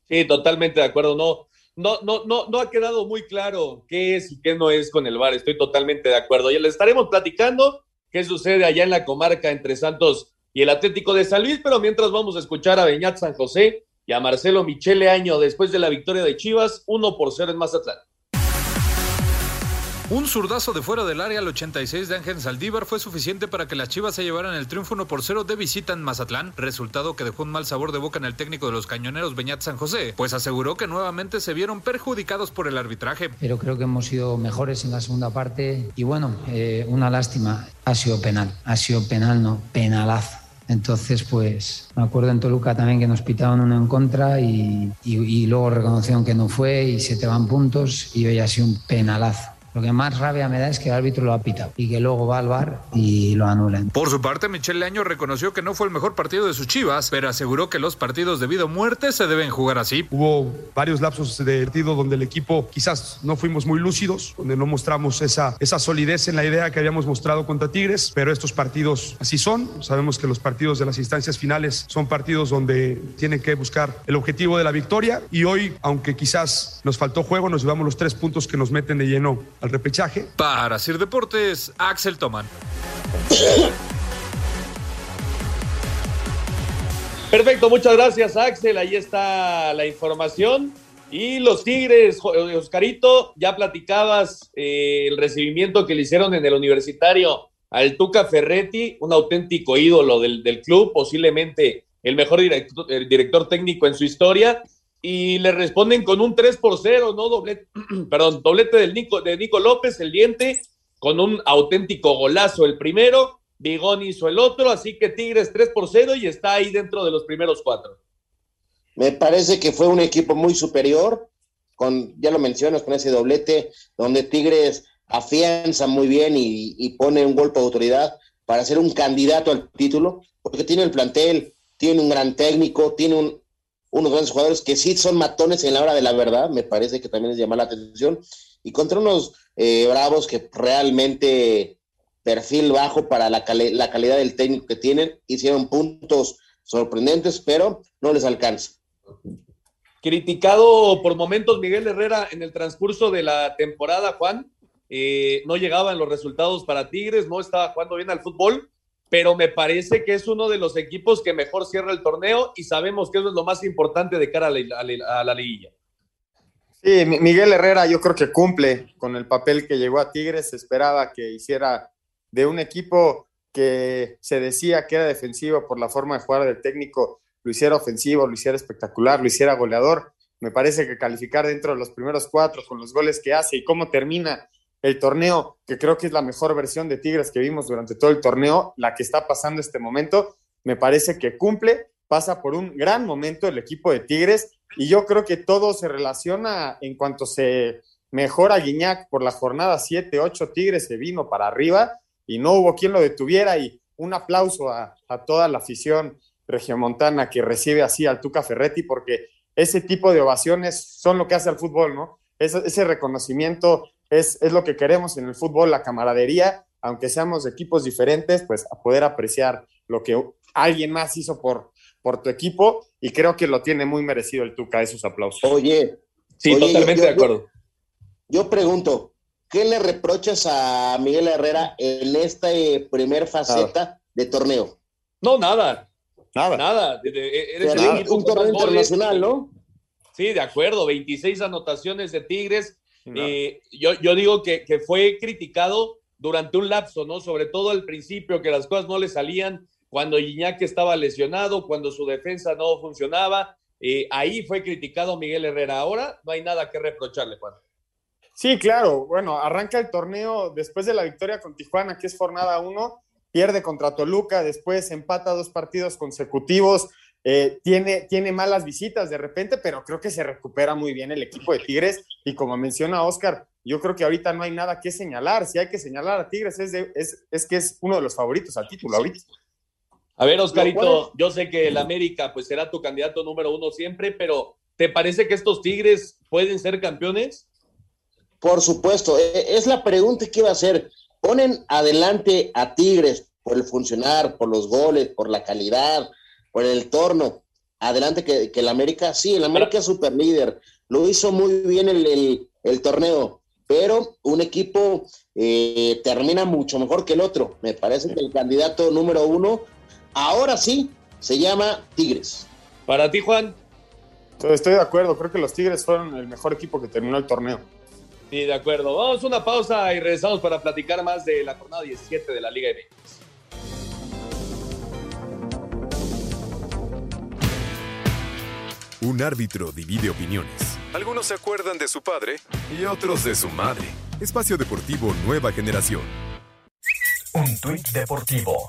[0.08, 1.14] Sí, totalmente de acuerdo.
[1.14, 1.46] No,
[1.76, 5.06] no, no, no, no ha quedado muy claro qué es y qué no es con
[5.06, 5.34] el VAR.
[5.34, 6.50] Estoy totalmente de acuerdo.
[6.50, 11.14] Ya le estaremos platicando qué sucede allá en la comarca entre Santos y el Atlético
[11.14, 14.64] de San Luis, pero mientras vamos a escuchar a Beñat San José y a Marcelo
[14.64, 17.98] Michele Año después de la victoria de Chivas, 1 por 0 en Mazatlán.
[20.10, 23.76] Un zurdazo de fuera del área al 86 de Ángel Saldívar fue suficiente para que
[23.76, 27.22] las Chivas se llevaran el triunfo 1 por 0 de visita en Mazatlán, resultado que
[27.22, 30.12] dejó un mal sabor de boca en el técnico de los cañoneros Beñat San José,
[30.16, 33.30] pues aseguró que nuevamente se vieron perjudicados por el arbitraje.
[33.38, 37.68] pero creo que hemos sido mejores en la segunda parte y bueno, eh, una lástima,
[37.84, 40.38] ha sido penal, ha sido penal, no, penalazo.
[40.66, 45.46] Entonces, pues me acuerdo en Toluca también que nos pitaban uno en contra y- y
[45.46, 48.80] luego reconocieron que no fue y se te van puntos y hoy ha sido un
[48.88, 49.50] penalazo.
[49.74, 52.00] Lo que más rabia me da es que el árbitro lo ha pitado y que
[52.00, 53.88] luego va al bar y lo anulan.
[53.90, 57.10] Por su parte, Michelle Año reconoció que no fue el mejor partido de sus Chivas,
[57.10, 60.06] pero aseguró que los partidos de vida o muerte se deben jugar así.
[60.10, 64.66] Hubo varios lapsos de partido donde el equipo quizás no fuimos muy lúcidos, donde no
[64.66, 69.16] mostramos esa, esa solidez en la idea que habíamos mostrado contra Tigres, pero estos partidos
[69.20, 69.70] así son.
[69.84, 74.16] Sabemos que los partidos de las instancias finales son partidos donde tiene que buscar el
[74.16, 78.14] objetivo de la victoria y hoy, aunque quizás nos faltó juego, nos llevamos los tres
[78.14, 80.26] puntos que nos meten de lleno al repechaje.
[80.36, 82.46] Para Sir Deportes, Axel Toman.
[87.30, 88.76] Perfecto, muchas gracias Axel.
[88.76, 90.72] Ahí está la información.
[91.12, 96.54] Y los Tigres, eh, Oscarito, ya platicabas eh, el recibimiento que le hicieron en el
[96.54, 103.08] universitario al Tuca Ferretti, un auténtico ídolo del, del club, posiblemente el mejor director, el
[103.08, 104.62] director técnico en su historia.
[105.02, 107.28] Y le responden con un 3 por 0, ¿no?
[107.28, 107.68] Doblete,
[108.10, 110.60] perdón, doblete del Nico, de Nico López, el diente,
[110.98, 113.40] con un auténtico golazo el primero.
[113.58, 117.10] Bigón hizo el otro, así que Tigres 3 por 0 y está ahí dentro de
[117.10, 117.98] los primeros cuatro.
[118.96, 121.28] Me parece que fue un equipo muy superior,
[121.76, 127.24] con, ya lo mencionas, con ese doblete, donde Tigres afianza muy bien y, y pone
[127.24, 128.14] un golpe de autoridad
[128.46, 133.14] para ser un candidato al título, porque tiene el plantel, tiene un gran técnico, tiene
[133.14, 133.39] un-
[133.90, 137.00] unos grandes jugadores que sí son matones en la hora de la verdad, me parece
[137.00, 138.20] que también es llamar la atención,
[138.62, 141.78] y contra unos eh, bravos que realmente
[142.22, 148.12] perfil bajo para la, la calidad del técnico que tienen, hicieron puntos sorprendentes, pero no
[148.12, 148.72] les alcanza.
[150.02, 154.50] Criticado por momentos Miguel Herrera en el transcurso de la temporada, Juan.
[154.88, 158.70] Eh, no llegaban los resultados para Tigres, no estaba jugando bien al fútbol,
[159.10, 162.62] pero me parece que es uno de los equipos que mejor cierra el torneo y
[162.64, 165.70] sabemos que eso es lo más importante de cara a la, liguilla.
[166.82, 170.50] Sí, Mi- Miguel Herrera yo creo que cumple con el papel que llegó a Tigres.
[170.50, 171.90] Se esperaba que hiciera
[172.30, 176.62] de un equipo que se decía que era defensivo por la forma de jugar del
[176.62, 180.12] técnico, lo hiciera ofensivo, lo hiciera espectacular, lo hiciera goleador.
[180.38, 183.64] Me parece que calificar dentro de los primeros cuatro con los goles que hace y
[183.64, 184.48] cómo termina
[184.82, 188.10] el torneo, que creo que es la mejor versión de Tigres que vimos durante todo
[188.10, 192.76] el torneo, la que está pasando este momento, me parece que cumple, pasa por un
[192.76, 197.26] gran momento el equipo de Tigres y yo creo que todo se relaciona en cuanto
[197.26, 202.54] se mejora Guiñac por la jornada 7, 8 Tigres se vino para arriba y no
[202.54, 207.82] hubo quien lo detuviera y un aplauso a, a toda la afición regiomontana que recibe
[207.82, 211.94] así al Tuca Ferretti porque ese tipo de ovaciones son lo que hace al fútbol,
[211.94, 212.18] ¿no?
[212.38, 217.44] Ese, ese reconocimiento es, es lo que queremos en el fútbol, la camaradería, aunque seamos
[217.44, 220.20] de equipos diferentes, pues a poder apreciar lo que
[220.54, 221.70] alguien más hizo por,
[222.02, 225.40] por tu equipo y creo que lo tiene muy merecido el Tuca, esos aplausos.
[225.50, 225.98] Oye,
[226.38, 227.46] Sí, Oye, totalmente yo- de acuerdo.
[228.28, 229.12] Yo pregunto,
[229.50, 234.78] ¿qué le reprochas a Miguel Herrera en esta eh, primer faceta de torneo?
[235.20, 235.90] No, nada.
[236.34, 236.56] Nada.
[236.56, 237.00] Nada.
[237.02, 239.50] De- eres el Un torneo internacional, ¿no?
[240.16, 240.86] Sí, de acuerdo.
[240.86, 242.79] 26 anotaciones de Tigres.
[243.14, 247.20] Eh, yo, yo digo que, que fue criticado durante un lapso, ¿no?
[247.20, 251.90] Sobre todo al principio, que las cosas no le salían, cuando Iñaki estaba lesionado, cuando
[251.90, 253.56] su defensa no funcionaba.
[253.80, 255.80] Eh, ahí fue criticado Miguel Herrera.
[255.80, 257.54] Ahora no hay nada que reprocharle, Juan.
[258.34, 259.06] Sí, claro.
[259.06, 263.62] Bueno, arranca el torneo después de la victoria con Tijuana, que es jornada uno, pierde
[263.62, 266.88] contra Toluca, después empata dos partidos consecutivos,
[267.24, 271.22] eh, tiene, tiene malas visitas de repente, pero creo que se recupera muy bien el
[271.22, 272.04] equipo de Tigres.
[272.24, 275.46] Y como menciona Oscar, yo creo que ahorita no hay nada que señalar.
[275.46, 278.14] Si hay que señalar a Tigres, es, de- es, es que es uno de los
[278.14, 279.18] favoritos al título ahorita.
[280.16, 284.12] A ver, Oscarito, yo sé que el América pues será tu candidato número uno siempre,
[284.12, 287.46] pero ¿te parece que estos Tigres pueden ser campeones?
[288.38, 290.90] Por supuesto, e- es la pregunta que iba a hacer.
[291.20, 296.08] ¿Ponen adelante a Tigres por el funcionar, por los goles, por la calidad,
[296.52, 297.42] por el torno?
[297.78, 301.88] Adelante que, que el América, sí, el América es super líder, lo hizo muy bien
[301.88, 307.56] el, el- el torneo, pero un equipo eh, termina mucho mejor que el otro.
[307.62, 309.62] Me parece que el candidato número uno,
[310.12, 312.46] ahora sí, se llama Tigres.
[312.84, 313.54] Para ti, Juan.
[314.42, 317.60] Estoy de acuerdo, creo que los Tigres fueron el mejor equipo que terminó el torneo.
[318.28, 318.94] Sí, de acuerdo.
[318.96, 322.50] Vamos a una pausa y regresamos para platicar más de la jornada 17 de la
[322.50, 322.99] Liga MX.
[329.02, 330.76] Un árbitro divide opiniones.
[330.92, 332.36] Algunos se acuerdan de su padre
[332.78, 333.86] y otros de su madre.
[334.20, 336.02] Espacio Deportivo Nueva Generación.
[337.32, 338.66] Un tuit deportivo.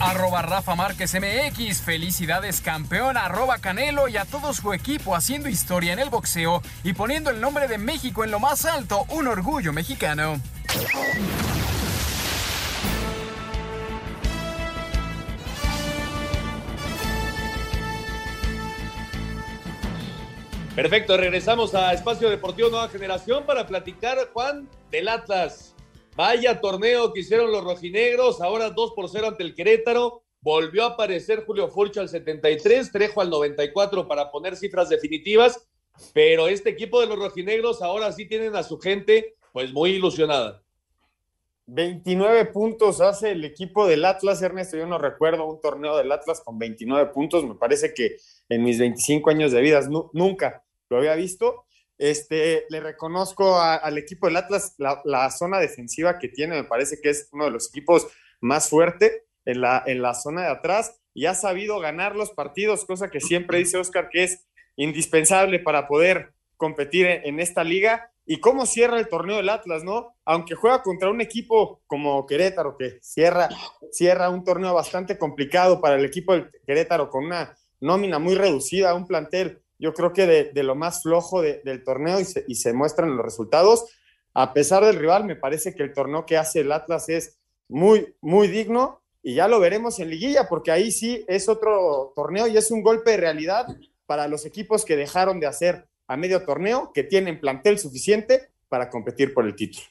[0.00, 5.92] Arroba Rafa Márquez MX, felicidades campeón, arroba Canelo y a todo su equipo haciendo historia
[5.92, 9.74] en el boxeo y poniendo el nombre de México en lo más alto, un orgullo
[9.74, 10.40] mexicano.
[20.74, 25.74] Perfecto, regresamos a Espacio Deportivo Nueva Generación para platicar, Juan, del Atlas.
[26.16, 30.22] Vaya torneo que hicieron los rojinegros, ahora 2 por 0 ante el Querétaro.
[30.40, 35.66] Volvió a aparecer Julio Furcho al 73, Trejo al 94 para poner cifras definitivas,
[36.12, 40.60] pero este equipo de los rojinegros ahora sí tienen a su gente pues muy ilusionada.
[41.66, 44.76] 29 puntos hace el equipo del Atlas, Ernesto.
[44.76, 47.42] Yo no recuerdo un torneo del Atlas con 29 puntos.
[47.44, 48.16] Me parece que
[48.50, 50.62] en mis 25 años de vida nu- nunca
[50.94, 51.66] lo había visto.
[51.98, 56.56] Este, le reconozco al equipo del Atlas la, la zona defensiva que tiene.
[56.56, 58.06] Me parece que es uno de los equipos
[58.40, 62.84] más fuerte en la, en la zona de atrás y ha sabido ganar los partidos,
[62.84, 68.10] cosa que siempre dice Oscar que es indispensable para poder competir en, en esta liga.
[68.26, 70.16] ¿Y cómo cierra el torneo del Atlas, no?
[70.24, 73.50] Aunque juega contra un equipo como Querétaro, que cierra,
[73.92, 78.94] cierra un torneo bastante complicado para el equipo del Querétaro, con una nómina muy reducida,
[78.94, 83.14] un plantel, yo creo que de, lo más flojo de- del torneo y se muestran
[83.14, 83.84] los resultados.
[84.32, 88.14] A pesar del rival, me parece que el torneo que hace el Atlas es muy,
[88.22, 92.56] muy digno y ya lo veremos en liguilla, porque ahí sí es otro torneo y
[92.56, 93.66] es un golpe de realidad
[94.06, 98.88] para los equipos que dejaron de hacer a medio torneo, que tienen plantel suficiente para
[98.88, 99.86] competir por el título.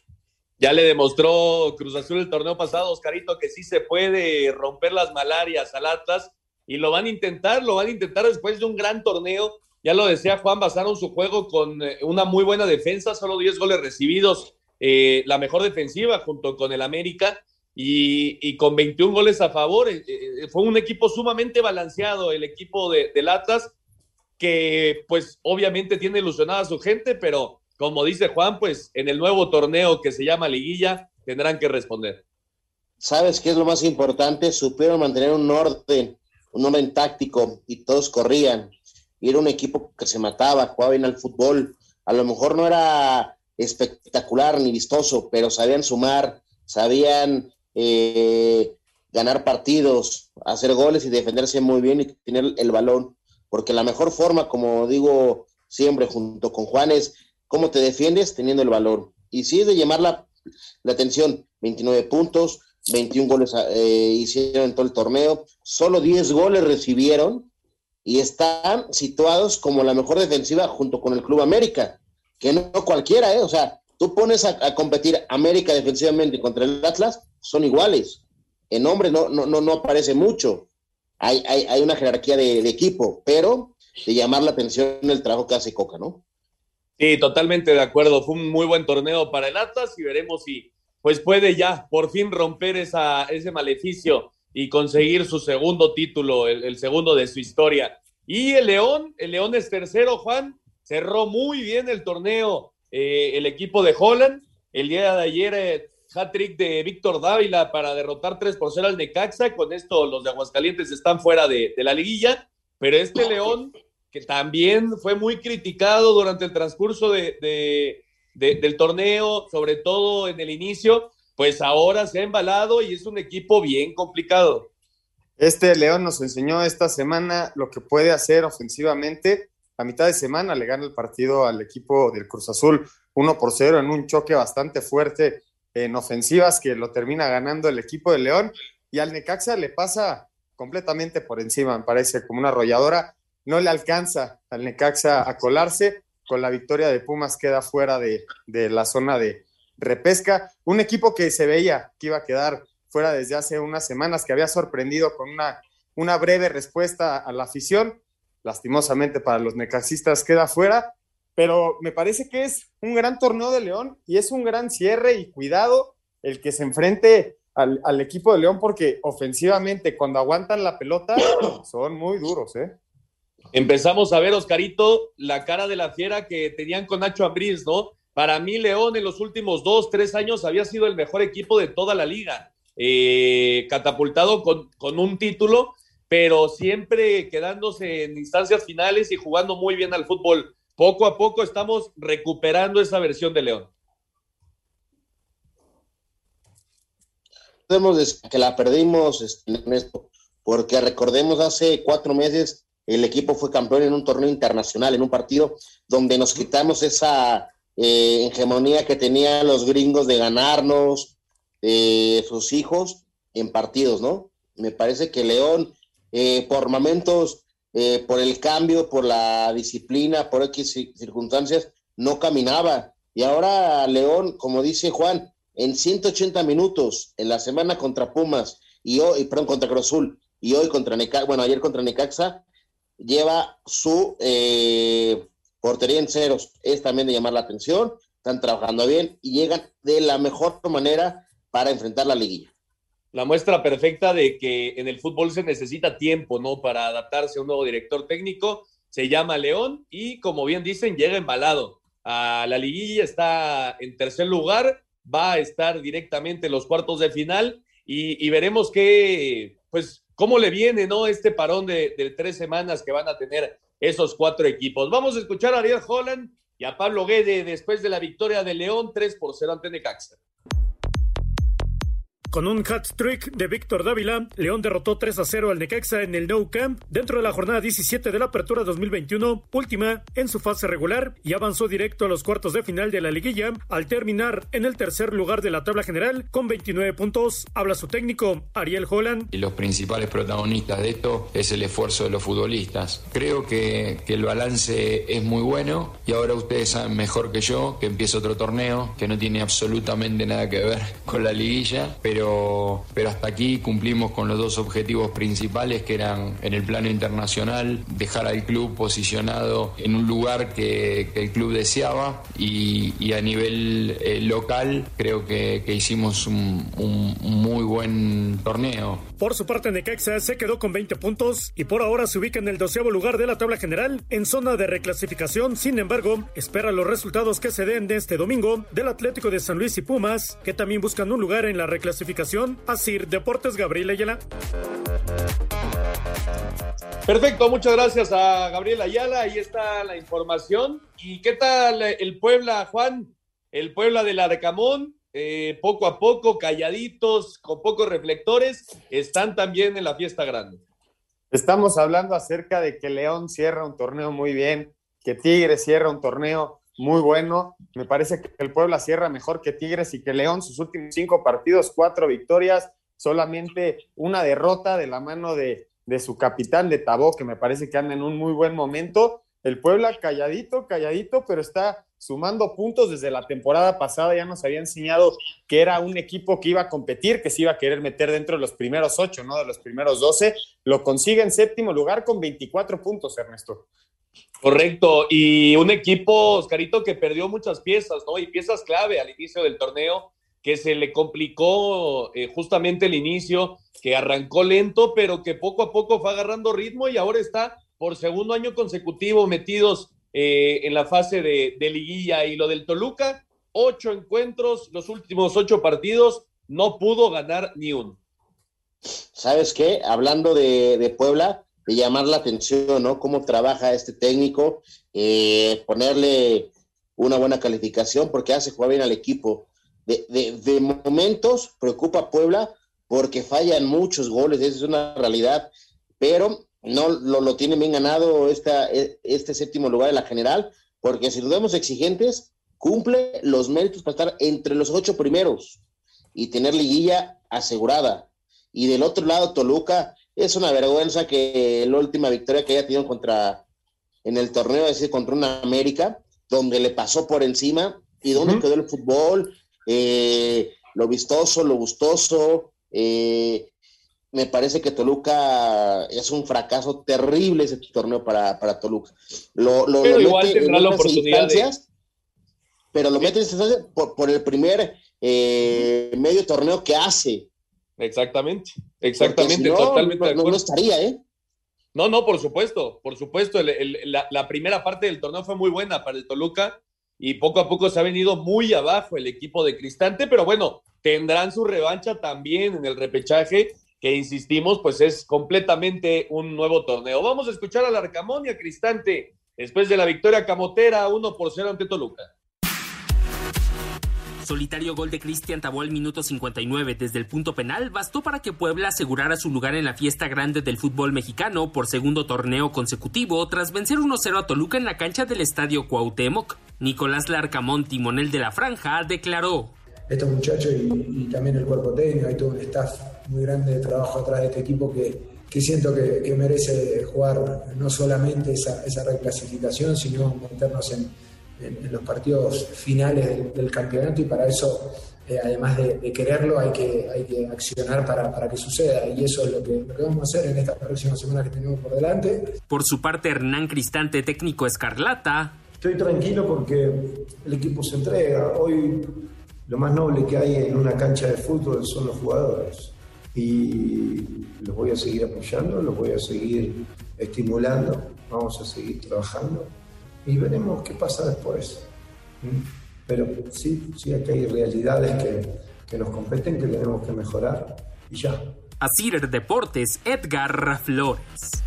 [0.60, 5.14] Ya le demostró Cruz Azul el torneo pasado, Oscarito, que sí se puede romper las
[5.14, 6.32] malarias al Atlas
[6.66, 9.52] y lo van a intentar, lo van a intentar después de un gran torneo.
[9.84, 13.60] Ya lo decía Juan, basaron su juego con eh, una muy buena defensa, solo 10
[13.60, 17.44] goles recibidos, eh, la mejor defensiva junto con el América
[17.76, 19.90] y, con 21 goles a favor.
[19.90, 23.74] Eh, fue un equipo sumamente balanceado, el equipo de, del Atlas,
[24.38, 29.18] que pues obviamente tiene ilusionada a su gente, pero como dice Juan, pues en el
[29.18, 32.26] nuevo torneo que se llama Liguilla tendrán que responder.
[32.98, 34.52] ¿Sabes qué es lo más importante?
[34.54, 36.18] Supieron mantener un orden,
[36.54, 38.72] un orden táctico y todos corrían.
[39.30, 41.78] Era un equipo que se mataba, jugaba bien al fútbol.
[42.06, 48.76] A lo mejor no era espectacular ni vistoso, pero sabían sumar, sabían eh,
[49.14, 53.16] ganar partidos, hacer goles y defenderse muy bien y tener el balón.
[53.50, 57.14] Porque la mejor forma, como digo siempre junto con Juan, es
[57.48, 59.14] cómo te defiendes teniendo el balón.
[59.30, 60.28] Y sí es de llamar la,
[60.84, 62.60] la atención, 29 puntos,
[62.92, 67.53] 21 goles eh, hicieron en todo el torneo, solo 10 goles recibieron
[68.04, 72.00] y están situados como la mejor defensiva junto con el Club América,
[72.38, 73.42] que no cualquiera, ¿eh?
[73.42, 78.24] O sea, tú pones a, competir América defensivamente contra el Atlas, son iguales.
[78.70, 80.68] En nombre no, no, no, no aparece mucho.
[81.20, 85.48] Hay, hay, hay una jerarquía de, de, equipo, pero de llamar la atención el trabajo
[85.48, 86.26] que hace Coca, ¿no?
[87.00, 88.24] Sí, totalmente de acuerdo.
[88.24, 92.10] Fue un muy buen torneo para el Atlas y veremos si pues puede ya por
[92.12, 98.00] fin romper esa, ese maleficio y conseguir su segundo título, el, segundo de su historia.
[98.26, 103.48] Y el León, el León es tercero, Juan, cerró muy bien el torneo eh, el
[103.48, 104.44] equipo de Holland.
[104.72, 108.98] El día de ayer, eh, hat-trick de Víctor Dávila para derrotar 3 por 0 al
[108.98, 109.56] Necaxa.
[109.56, 112.48] Con esto, los de Aguascalientes están fuera de, la liguilla.
[112.78, 113.74] Pero este León,
[114.12, 118.04] que también fue muy criticado durante el transcurso de,
[118.36, 123.18] del torneo, sobre todo en el inicio, pues ahora se ha embalado y es un
[123.18, 124.72] equipo bien complicado.
[125.38, 129.50] Este León nos enseñó esta semana lo que puede hacer ofensivamente.
[129.78, 133.52] A mitad de semana le gana el partido al equipo del Cruz Azul 1 por
[133.52, 135.44] 0 en un choque bastante fuerte
[135.74, 138.52] en ofensivas que lo termina ganando el equipo de León.
[138.92, 143.16] Y al Necaxa le pasa completamente por encima, me parece, como una arrolladora.
[143.46, 146.04] No le alcanza al Necaxa a colarse.
[146.28, 149.46] Con la victoria de Pumas queda fuera de, de la zona de
[149.78, 150.52] repesca.
[150.64, 154.34] Un equipo que se veía que iba a quedar fuera desde hace unas semanas, que
[154.34, 155.62] había sorprendido con una,
[155.96, 158.02] una breve respuesta a la afición.
[158.44, 160.94] Lastimosamente para los necaxistas queda fuera,
[161.34, 165.14] pero me parece que es un gran torneo de León y es un gran cierre
[165.14, 170.64] y cuidado el que se enfrente al, al equipo de León porque ofensivamente cuando aguantan
[170.64, 171.16] la pelota
[171.64, 172.78] son muy duros, ¿eh?
[173.52, 177.92] Empezamos a ver, Oscarito, la cara de la fiera que tenían con Nacho Ambriz, ¿no?
[178.14, 181.68] Para mí, León en los últimos dos, tres años había sido el mejor equipo de
[181.68, 185.74] toda la liga eh, catapultado con, un título,
[186.08, 190.56] pero siempre quedándose en instancias finales y jugando muy bien al fútbol.
[190.76, 193.70] Poco a poco estamos recuperando esa versión de León.
[197.68, 200.10] Podemos decir que la perdimos, Ernesto,
[200.44, 205.10] porque recordemos hace cuatro meses el equipo fue campeón en un torneo internacional, en un
[205.10, 205.56] partido
[205.88, 211.18] donde nos quitamos esa eh, hegemonía que tenían los gringos de ganarnos,
[211.62, 214.32] eh, sus hijos en partidos, ¿no?
[214.56, 215.74] Me parece que León,
[216.12, 222.94] eh, por momentos, eh, por el cambio, por la disciplina, por X circunstancias, no caminaba.
[223.16, 229.00] Y ahora León, como dice Juan, en 180 minutos, en la semana contra Pumas, y
[229.00, 232.44] hoy, perdón, contra Cruz Azul, y hoy contra Necaxa, bueno, ayer contra Necaxa,
[232.98, 235.28] lleva su eh,
[235.64, 236.52] portería en ceros.
[236.62, 241.26] Es también de llamar la atención, están trabajando bien y llegan de la mejor manera
[241.52, 242.54] para enfrentar la liguilla.
[243.14, 246.62] La muestra perfecta de que en el fútbol se necesita tiempo, ¿no?
[246.62, 248.68] Para adaptarse a un nuevo director técnico.
[248.90, 251.80] Se llama León y, como bien dicen, llega embalado.
[252.04, 257.10] A la liguilla está en tercer lugar, va a estar directamente en los cuartos de
[257.10, 261.08] final y, veremos qué, pues, cómo le viene, ¿no?
[261.08, 264.90] Este parón de, tres semanas que van a tener esos cuatro equipos.
[264.90, 268.54] Vamos a escuchar a Ariel Holland y a Pablo Guede después de la victoria de
[268.54, 270.16] León 3 por 0 ante Necaxa.
[272.34, 276.26] Con un hat-trick de Víctor Dávila, León derrotó 3 a 0 al Necaxa en el
[276.26, 280.66] Nou Camp dentro de la jornada 17 de la Apertura 2021, última en su fase
[280.66, 284.66] regular, y avanzó directo a los cuartos de final de la liguilla al terminar en
[284.66, 287.46] el tercer lugar de la tabla general con 29 puntos.
[287.54, 289.28] Habla su técnico, Ariel Holland.
[289.30, 293.06] Y los principales protagonistas de esto es el esfuerzo de los futbolistas.
[293.14, 297.78] Creo que, que el balance es muy bueno y ahora ustedes saben mejor que yo
[297.80, 302.23] que empieza otro torneo que no tiene absolutamente nada que ver con la liguilla, pero
[302.94, 307.84] pero, hasta aquí cumplimos con los dos objetivos principales que eran en el plano internacional,
[307.88, 314.20] dejar al club posicionado en un lugar que, el club deseaba y, a nivel eh,
[314.22, 316.66] local creo que, hicimos un,
[317.22, 319.00] muy buen torneo.
[319.24, 322.50] Por su parte, Necaxa se quedó con 20 puntos y por ahora se ubica en
[322.50, 325.56] el doceavo lugar de la tabla general en zona de reclasificación.
[325.56, 329.58] Sin embargo, espera los resultados que se den de este domingo del Atlético de San
[329.58, 334.20] Luis y Pumas, que también buscan un lugar en la reclasificación Asir Deportes Gabriel Ayala.
[337.08, 339.22] Perfecto, muchas gracias a Gabriel Ayala.
[339.22, 340.82] Ahí está la información.
[341.02, 343.16] ¿Y qué tal el Puebla, Juan?
[343.54, 344.28] El Puebla de la
[345.14, 350.58] eh, poco a poco, calladitos, con pocos reflectores, están también en la fiesta grande.
[351.32, 356.02] Estamos hablando acerca de que León cierra un torneo muy bien, que Tigre cierra un
[356.02, 357.56] torneo muy bueno.
[357.76, 361.24] Me parece que el Puebla cierra mejor que Tigres y que León, sus últimos cinco
[361.24, 367.16] partidos, cuatro victorias, solamente una derrota de la mano de, de su capitán de Tabó,
[367.16, 369.24] que me parece que anda en un muy buen momento.
[369.44, 374.16] El Puebla calladito, calladito, pero está sumando puntos desde la temporada pasada.
[374.16, 375.18] Ya nos había enseñado
[375.48, 378.38] que era un equipo que iba a competir, que se iba a querer meter dentro
[378.38, 379.38] de los primeros ocho, ¿no?
[379.38, 380.34] De los primeros doce.
[380.64, 383.68] Lo consigue en séptimo lugar con 24 puntos, Ernesto.
[384.42, 388.18] Correcto, y un equipo, Oscarito, que perdió muchas piezas, ¿no?
[388.18, 393.58] Y piezas clave al inicio del torneo, que se le complicó eh, justamente el inicio,
[393.82, 397.98] que arrancó lento, pero que poco a poco fue agarrando ritmo y ahora está por
[397.98, 402.24] segundo año consecutivo metidos eh, en la fase de, liguilla.
[402.24, 408.00] Y lo del Toluca, ocho encuentros, los últimos ocho partidos, no pudo ganar ni uno.
[408.80, 409.82] ¿Sabes qué?
[409.84, 413.02] Hablando de, Puebla, de llamar la atención, ¿no?
[413.02, 414.64] Cómo trabaja este técnico,
[414.94, 416.54] eh, ponerle
[416.96, 419.48] una buena calificación porque hace jugar bien al equipo.
[419.86, 422.50] De, momentos preocupa Puebla
[422.88, 425.52] porque fallan muchos goles, esa es una realidad,
[426.00, 431.12] pero no lo, lo tiene bien ganado esta, este séptimo lugar de la general, porque
[431.12, 435.60] si nos vemos exigentes, cumple los méritos para estar entre los ocho primeros
[436.14, 438.10] y tener liguilla asegurada.
[438.54, 442.88] Y del otro lado, Toluca, es una vergüenza que la última victoria que haya tenido
[442.88, 443.46] contra
[444.04, 446.00] en el torneo, es decir, contra una América,
[446.30, 448.42] donde le pasó por encima y donde uh -huh.
[448.42, 449.34] quedó el fútbol,
[449.66, 452.52] eh, lo vistoso, lo gustoso.
[452.72, 453.50] Eh,
[454.14, 458.94] me parece que Toluca es un fracaso terrible ese torneo para, para Toluca.
[459.34, 461.52] Lo, lo, pero lo igual tendrá la oportunidad de...
[462.72, 467.28] Pero lo mete en por, por, el primer eh, medio torneo que hace.
[467.78, 470.32] Exactamente, exactamente, si no, totalmente no, de acuerdo.
[470.32, 471.00] No estaría, ¿eh?
[471.74, 473.40] No, no, por supuesto, por supuesto.
[473.40, 476.60] El, el, la, la, primera parte del torneo fue muy buena para el Toluca
[477.00, 480.62] y poco a poco se ha venido muy abajo el equipo de Cristante, pero bueno,
[480.82, 483.54] tendrán su revancha también en el repechaje,
[483.84, 487.04] que insistimos, pues es completamente un nuevo torneo.
[487.04, 491.34] Vamos a escuchar al Arcamón y a Cristante después de la victoria camotera 1 por
[491.36, 492.02] 0 ante Toluca.
[494.24, 498.32] Solitario gol de Cristian Tabó al minuto 59 desde el punto penal bastó para que
[498.32, 503.28] Puebla asegurara su lugar en la fiesta grande del fútbol mexicano por segundo torneo consecutivo
[503.28, 506.38] tras vencer 1-0 a Toluca en la cancha del estadio Cuauhtémoc.
[506.62, 509.50] Nicolás Larcamón, timonel de la franja, declaró.
[509.90, 513.60] Estos muchachos y, y, también el cuerpo técnico, hay todo un staff muy grande de
[513.60, 518.64] trabajo atrás de este equipo que, que siento que, que, merece jugar no solamente esa,
[518.66, 520.90] esa reclasificación, sino meternos en,
[521.42, 524.72] en, en los partidos finales del, del, campeonato y para eso,
[525.08, 529.04] eh, además de, de, quererlo, hay que, hay que accionar para, para, que suceda y
[529.04, 531.60] eso es lo que, lo que vamos a hacer en esta próxima semana que tenemos
[531.60, 532.36] por delante.
[532.48, 535.34] Por su parte, Hernán Cristante, técnico Escarlata.
[535.54, 536.66] Estoy tranquilo porque
[537.26, 538.34] el equipo se entrega.
[538.38, 538.82] Hoy
[539.48, 542.73] lo más noble que hay en una cancha de fútbol son los jugadores
[543.16, 546.66] y los voy a seguir apoyando, los voy a seguir
[546.98, 549.46] estimulando, vamos a seguir trabajando
[550.06, 551.66] y veremos qué pasa después.
[552.88, 555.30] Pero sí, sí, aquí hay realidades que,
[555.70, 557.56] que nos competen, que tenemos que mejorar
[557.90, 558.22] y ya.
[558.60, 561.44] Asir Deportes, Edgar Flores.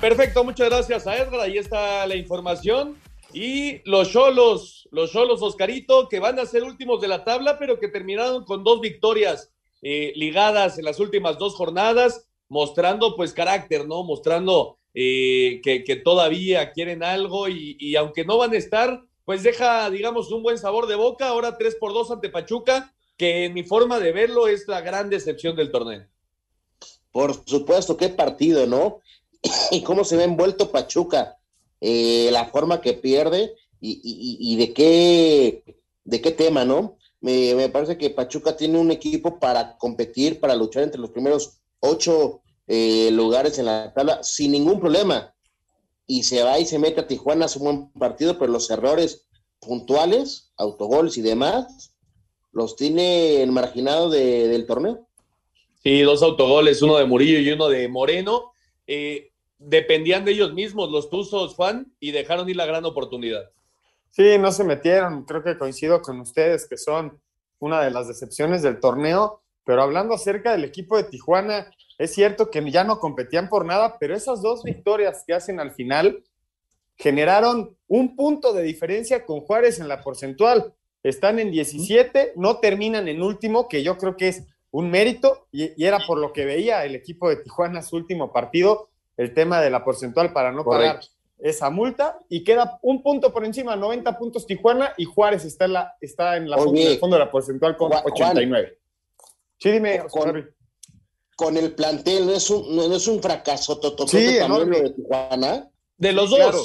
[0.00, 1.40] Perfecto, muchas gracias a Edgar.
[1.40, 2.96] Ahí está la información.
[3.32, 7.78] Y los Cholos, los Cholos Oscarito, que van a ser últimos de la tabla, pero
[7.78, 9.50] que terminaron con dos victorias
[9.82, 14.04] eh, ligadas en las últimas dos jornadas, mostrando pues carácter, ¿no?
[14.04, 19.90] Mostrando eh, que, todavía quieren algo y, y, aunque no van a estar, pues deja,
[19.90, 21.28] digamos, un buen sabor de boca.
[21.28, 25.10] Ahora 3 por 2 ante Pachuca, que en mi forma de verlo es la gran
[25.10, 26.06] decepción del torneo.
[27.12, 29.00] Por supuesto, qué partido, ¿no?
[29.70, 31.36] y cómo se ve envuelto Pachuca
[31.80, 36.98] eh, la forma que pierde y, y, y, de qué de qué tema, ¿no?
[37.20, 41.58] Me, me, parece que Pachuca tiene un equipo para competir, para luchar entre los primeros
[41.80, 45.34] ocho eh, lugares en la tabla sin ningún problema.
[46.06, 49.26] Y se va y se mete a Tijuana, hace un buen partido, pero los errores
[49.60, 51.92] puntuales, autogoles y demás,
[52.52, 55.08] los tiene marginado de, del torneo.
[55.82, 58.52] Sí, dos autogoles, uno de Murillo y uno de Moreno.
[58.86, 63.50] Eh, dependían de ellos mismos, los Tuzos, Juan, y dejaron ir la gran oportunidad.
[64.16, 65.24] Sí, no se metieron.
[65.24, 67.20] Creo que coincido con ustedes que son
[67.58, 69.42] una de las decepciones del torneo.
[69.62, 73.98] Pero hablando acerca del equipo de Tijuana, es cierto que ya no competían por nada,
[73.98, 76.24] pero esas dos victorias que hacen al final
[76.96, 80.72] generaron un punto de diferencia con Juárez en la porcentual.
[81.02, 85.84] Están en 17, no terminan en último, que yo creo que es un mérito, y,
[85.84, 88.88] era por lo que veía el equipo de Tijuana su último partido
[89.18, 91.00] el tema de la porcentual para no Correcto.
[91.00, 95.66] pagar esa multa y queda un punto por encima, 90 puntos Tijuana y Juárez está
[95.66, 98.78] en la, está en la fondo, el fondo de la porcentual con Juan, 89.
[99.58, 100.50] Sí, dime, con,
[101.36, 104.90] con, el plantel, ¿no es un, no es un fracaso total sí, también lo de
[104.90, 105.70] Tijuana?
[105.96, 106.38] De los dos.
[106.38, 106.62] Claro.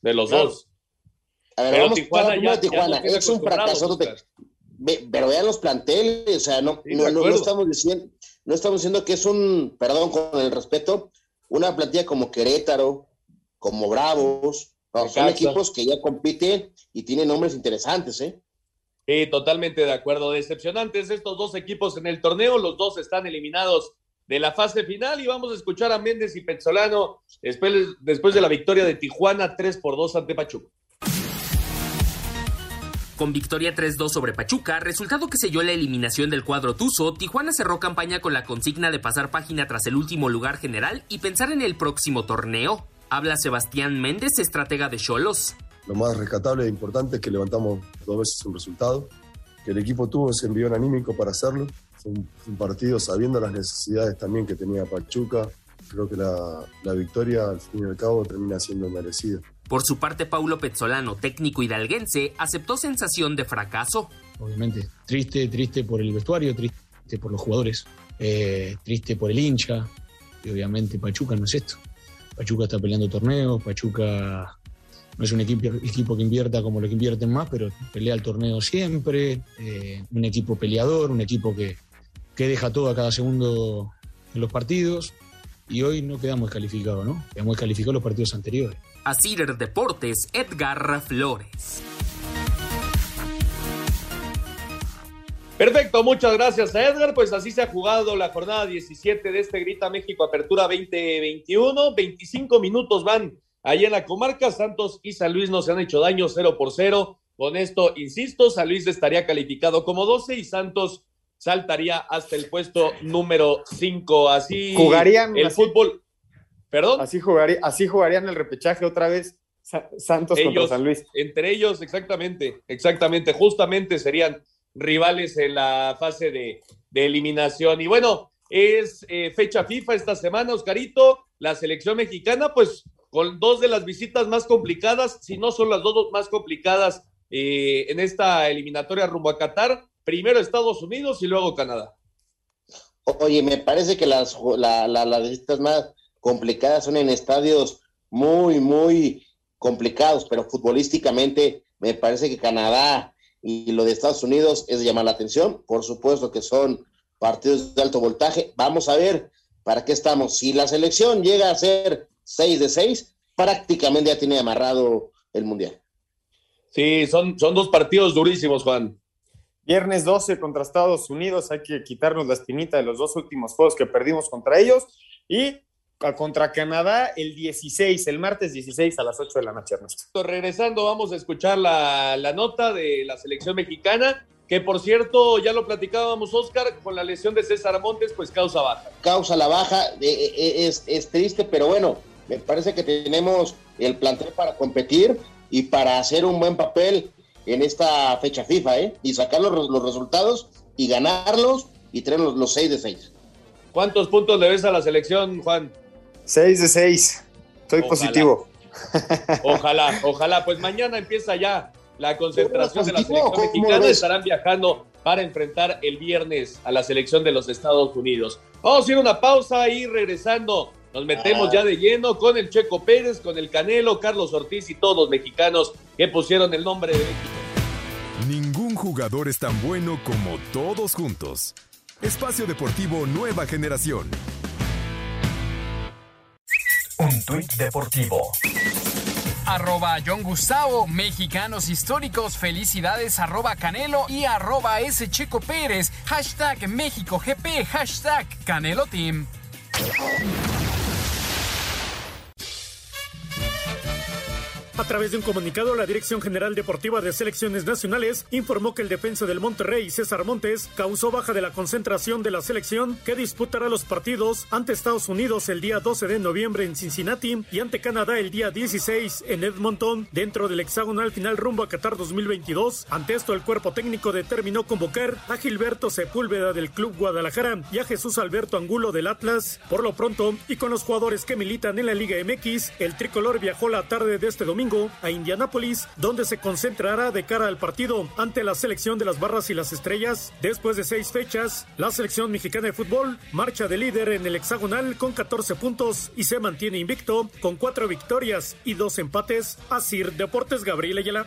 [0.00, 0.44] De los claro.
[0.44, 0.68] dos.
[1.56, 3.02] A ver, pero vamos Tijuana, ya, de Tijuana.
[3.02, 3.98] Ya es un fracaso.
[5.12, 8.06] Pero vean los planteles, o sea, no, sí, no, no, no, estamos diciendo,
[8.44, 11.12] no estamos diciendo que es un, perdón con el respeto,
[11.50, 13.09] una plantilla como Querétaro,
[13.60, 18.40] como Bravos, son equipos que ya compiten y tienen nombres interesantes, ¿eh?
[19.06, 20.32] Sí, totalmente de acuerdo.
[20.32, 22.58] Decepcionantes estos dos equipos en el torneo.
[22.58, 23.92] Los dos están eliminados
[24.26, 28.40] de la fase final y vamos a escuchar a Méndez y Pezzolano después, después de
[28.40, 30.68] la victoria de Tijuana 3 por 2 ante Pachuca.
[33.16, 37.78] Con victoria 3-2 sobre Pachuca, resultado que selló la eliminación del cuadro Tuzo, Tijuana cerró
[37.78, 41.60] campaña con la consigna de pasar página tras el último lugar general y pensar en
[41.60, 42.86] el próximo torneo.
[43.12, 45.56] Habla Sebastián Méndez, estratega de Cholos.
[45.88, 49.08] Lo más rescatable e importante es que levantamos dos veces un resultado,
[49.64, 51.66] que el equipo tuvo ese envión anímico para hacerlo.
[51.96, 55.48] Fue un, partido sabiendo las necesidades también que tenía Pachuca.
[55.88, 59.40] Creo que la, la victoria, al fin y al cabo, termina siendo merecida.
[59.68, 64.08] Por su parte, Paulo Pezzolano, técnico hidalguense, aceptó sensación de fracaso.
[64.38, 67.84] Obviamente, triste, triste por el vestuario, triste por los jugadores,
[68.20, 69.84] eh, triste por el hincha.
[70.44, 71.76] Y obviamente Pachuca no es esto.
[72.36, 74.58] Pachuca está peleando torneos, Pachuca
[75.18, 78.22] no es un equipo, equipo que invierta como lo que invierten más, pero pelea el
[78.22, 81.76] torneo siempre, eh, un equipo peleador, un equipo que,
[82.34, 83.92] que deja todo a cada segundo
[84.34, 85.12] en los partidos
[85.68, 87.24] y hoy no quedamos descalificados, ¿no?
[87.32, 88.78] Quedamos descalificados los partidos anteriores.
[89.04, 91.82] A Cider Deportes, Edgar Flores.
[95.60, 97.12] Perfecto, muchas gracias a Edgar.
[97.12, 101.94] Pues así se ha jugado la jornada 17 de este Grita México Apertura 2021.
[101.94, 104.50] 25 minutos van ahí en la comarca.
[104.52, 107.20] Santos y San Luis no se han hecho daño 0 por 0.
[107.36, 111.04] Con esto, insisto, San Luis estaría calificado como 12 y Santos
[111.36, 114.30] saltaría hasta el puesto número 5.
[114.30, 116.02] Así jugarían el fútbol.
[116.70, 117.02] ¿Perdón?
[117.02, 121.04] Así, jugaría, así jugarían el repechaje otra vez Santos contra San Luis.
[121.12, 124.42] Entre ellos, exactamente, exactamente, justamente serían
[124.74, 126.60] rivales en la fase de,
[126.92, 127.80] eliminación.
[127.80, 133.60] Y bueno, es eh, fecha FIFA esta semana, Oscarito, la selección mexicana, pues con dos
[133.60, 138.48] de las visitas más complicadas, si no son las dos más complicadas eh, en esta
[138.50, 141.94] eliminatoria rumbo a Qatar, primero Estados Unidos y luego Canadá.
[143.04, 149.26] Oye, me parece que las, las visitas más complicadas, son en estadios muy, muy
[149.58, 155.12] complicados, pero futbolísticamente me parece que Canadá y lo de Estados Unidos es llamar la
[155.12, 155.62] atención.
[155.66, 156.84] Por supuesto que son
[157.18, 158.52] partidos de alto voltaje.
[158.56, 159.30] Vamos a ver
[159.62, 160.36] para qué estamos.
[160.36, 165.80] Si la selección llega a ser 6 de 6, prácticamente ya tiene amarrado el Mundial.
[166.70, 168.98] Sí, son, son dos partidos durísimos, Juan.
[169.62, 173.74] Viernes 12 contra Estados Unidos, hay que quitarnos la espinita de los dos últimos juegos
[173.74, 174.86] que perdimos contra ellos.
[175.28, 175.56] Y
[176.16, 180.22] contra Canadá el 16, el martes 16 a las 8 de la noche, Ernesto.
[180.22, 185.66] Regresando, vamos a escuchar la, nota de la selección mexicana, que por cierto, ya lo
[185.66, 188.88] platicábamos, Oscar, con la lesión de César Montes, pues causa baja.
[189.02, 191.98] Causa la baja, es, es triste, pero bueno,
[192.28, 195.18] me parece que tenemos el plantel para competir
[195.50, 197.10] y para hacer un buen papel
[197.44, 198.94] en esta fecha FIFA, ¿eh?
[199.02, 203.12] Y sacar los, los resultados y ganarlos y tener los, los 6 de 6.
[203.72, 205.70] ¿Cuántos puntos le ves a la selección, Juan?
[206.30, 207.24] 6 de 6.
[207.62, 208.46] Estoy positivo.
[209.42, 210.44] Ojalá, ojalá.
[210.44, 213.86] Pues mañana empieza ya la concentración de la selección mexicana.
[213.86, 218.38] Estarán viajando para enfrentar el viernes a la selección de los Estados Unidos.
[218.62, 220.72] Vamos a ir a una pausa y regresando.
[220.94, 221.52] Nos metemos ah.
[221.52, 225.08] ya de lleno con el Checo Pérez, con el Canelo, Carlos Ortiz y todos los
[225.08, 228.28] mexicanos que pusieron el nombre de México.
[228.28, 231.56] Ningún jugador es tan bueno como todos juntos.
[232.00, 234.08] Espacio Deportivo Nueva Generación.
[237.00, 238.30] Un tuit deportivo.
[239.46, 245.08] Arroba John Gustavo, mexicanos históricos, felicidades, arroba Canelo y arroba S.
[245.08, 249.26] Checo Pérez, hashtag México GP, hashtag Canelo Team.
[254.78, 258.88] A través de un comunicado, la Dirección General Deportiva de Selecciones Nacionales informó que el
[258.88, 263.68] defensa del Monterrey, César Montes, causó baja de la concentración de la selección que disputará
[263.68, 268.18] los partidos ante Estados Unidos el día 12 de noviembre en Cincinnati y ante Canadá
[268.18, 272.86] el día 16 en Edmonton dentro del hexagonal final rumbo a Qatar 2022.
[272.90, 277.84] Ante esto, el cuerpo técnico determinó convocar a Gilberto Sepúlveda del Club Guadalajara y a
[277.84, 279.60] Jesús Alberto Angulo del Atlas.
[279.68, 283.40] Por lo pronto, y con los jugadores que militan en la Liga MX, el tricolor
[283.40, 284.69] viajó la tarde de este domingo
[285.02, 289.50] a Indianápolis, donde se concentrará de cara al partido ante la selección de las barras
[289.50, 290.32] y las estrellas.
[290.42, 294.96] Después de seis fechas, la selección mexicana de fútbol marcha de líder en el hexagonal
[294.96, 299.58] con 14 puntos y se mantiene invicto con cuatro victorias y dos empates.
[299.70, 301.26] Asir Deportes Gabriel Ayala.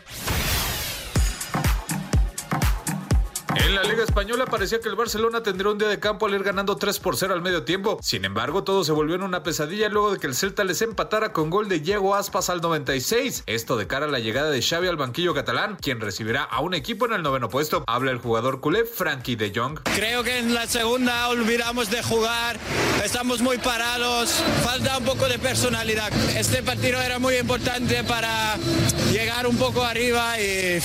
[3.56, 6.44] En la Liga Española parecía que el Barcelona tendría un día de campo al ir
[6.44, 8.00] ganando 3 por 0 al medio tiempo.
[8.02, 11.34] Sin embargo, todo se volvió en una pesadilla luego de que el Celta les empatara
[11.34, 13.44] con gol de Diego Aspas al 96.
[13.46, 16.74] Esto de cara a la llegada de Xavi al banquillo catalán, quien recibirá a un
[16.74, 17.84] equipo en el noveno puesto.
[17.86, 19.82] Habla el jugador culé Frankie de Jong.
[19.84, 22.58] Creo que en la segunda olvidamos de jugar,
[23.04, 24.32] estamos muy parados,
[24.64, 26.12] falta un poco de personalidad.
[26.36, 28.58] Este partido era muy importante para
[29.12, 30.80] llegar un poco arriba y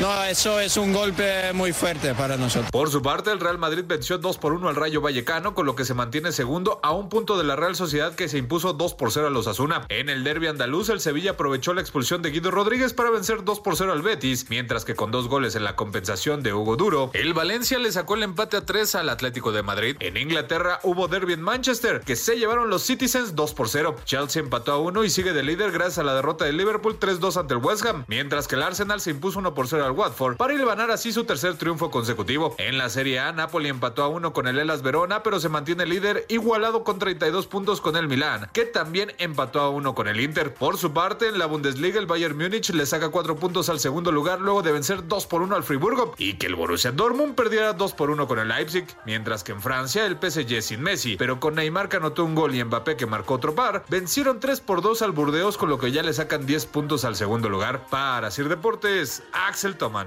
[0.00, 2.70] no, eso es un golpe muy fuerte para nosotros.
[2.70, 5.76] Por su parte, el Real Madrid venció 2 por 1 al Rayo Vallecano, con lo
[5.76, 8.94] que se mantiene segundo a un punto de la Real Sociedad que se impuso 2
[8.94, 9.86] por 0 a los Asuna.
[9.88, 13.60] En el derby andaluz, el Sevilla aprovechó la expulsión de Guido Rodríguez para vencer 2
[13.60, 17.10] por 0 al Betis, mientras que con dos goles en la compensación de Hugo Duro,
[17.12, 19.96] el Valencia le sacó el empate a 3 al Atlético de Madrid.
[20.00, 23.96] En Inglaterra hubo derby en Manchester, que se llevaron los Citizens 2 por 0.
[24.04, 27.36] Chelsea empató a 1 y sigue de líder gracias a la derrota de Liverpool 3-2
[27.36, 30.36] ante el West Ham, mientras que el Arsenal se impuso 1 por 0 al Watford
[30.36, 32.54] para ir ganar así su tercer triunfo consecutivo.
[32.56, 35.84] En la Serie A, Napoli empató a 1 con el Elas Verona, pero se mantiene
[35.84, 40.18] líder igualado con 32 puntos con el Milán, que también empató a 1 con el
[40.18, 40.54] Inter.
[40.54, 44.12] Por su parte, en la Bundesliga, el Bayern Múnich le saca 4 puntos al segundo
[44.12, 47.74] lugar luego de vencer 2 por 1 al Friburgo y que el Borussia Dortmund perdiera
[47.74, 51.38] 2 por 1 con el Leipzig, mientras que en Francia el PSG sin Messi, pero
[51.38, 54.80] con Neymar que anotó un gol y Mbappé que marcó otro par, vencieron 3 por
[54.80, 57.86] 2 al Burdeos con lo que ya le sacan 10 puntos al segundo lugar.
[57.90, 60.06] Para Sir Deportes, Axel Toman.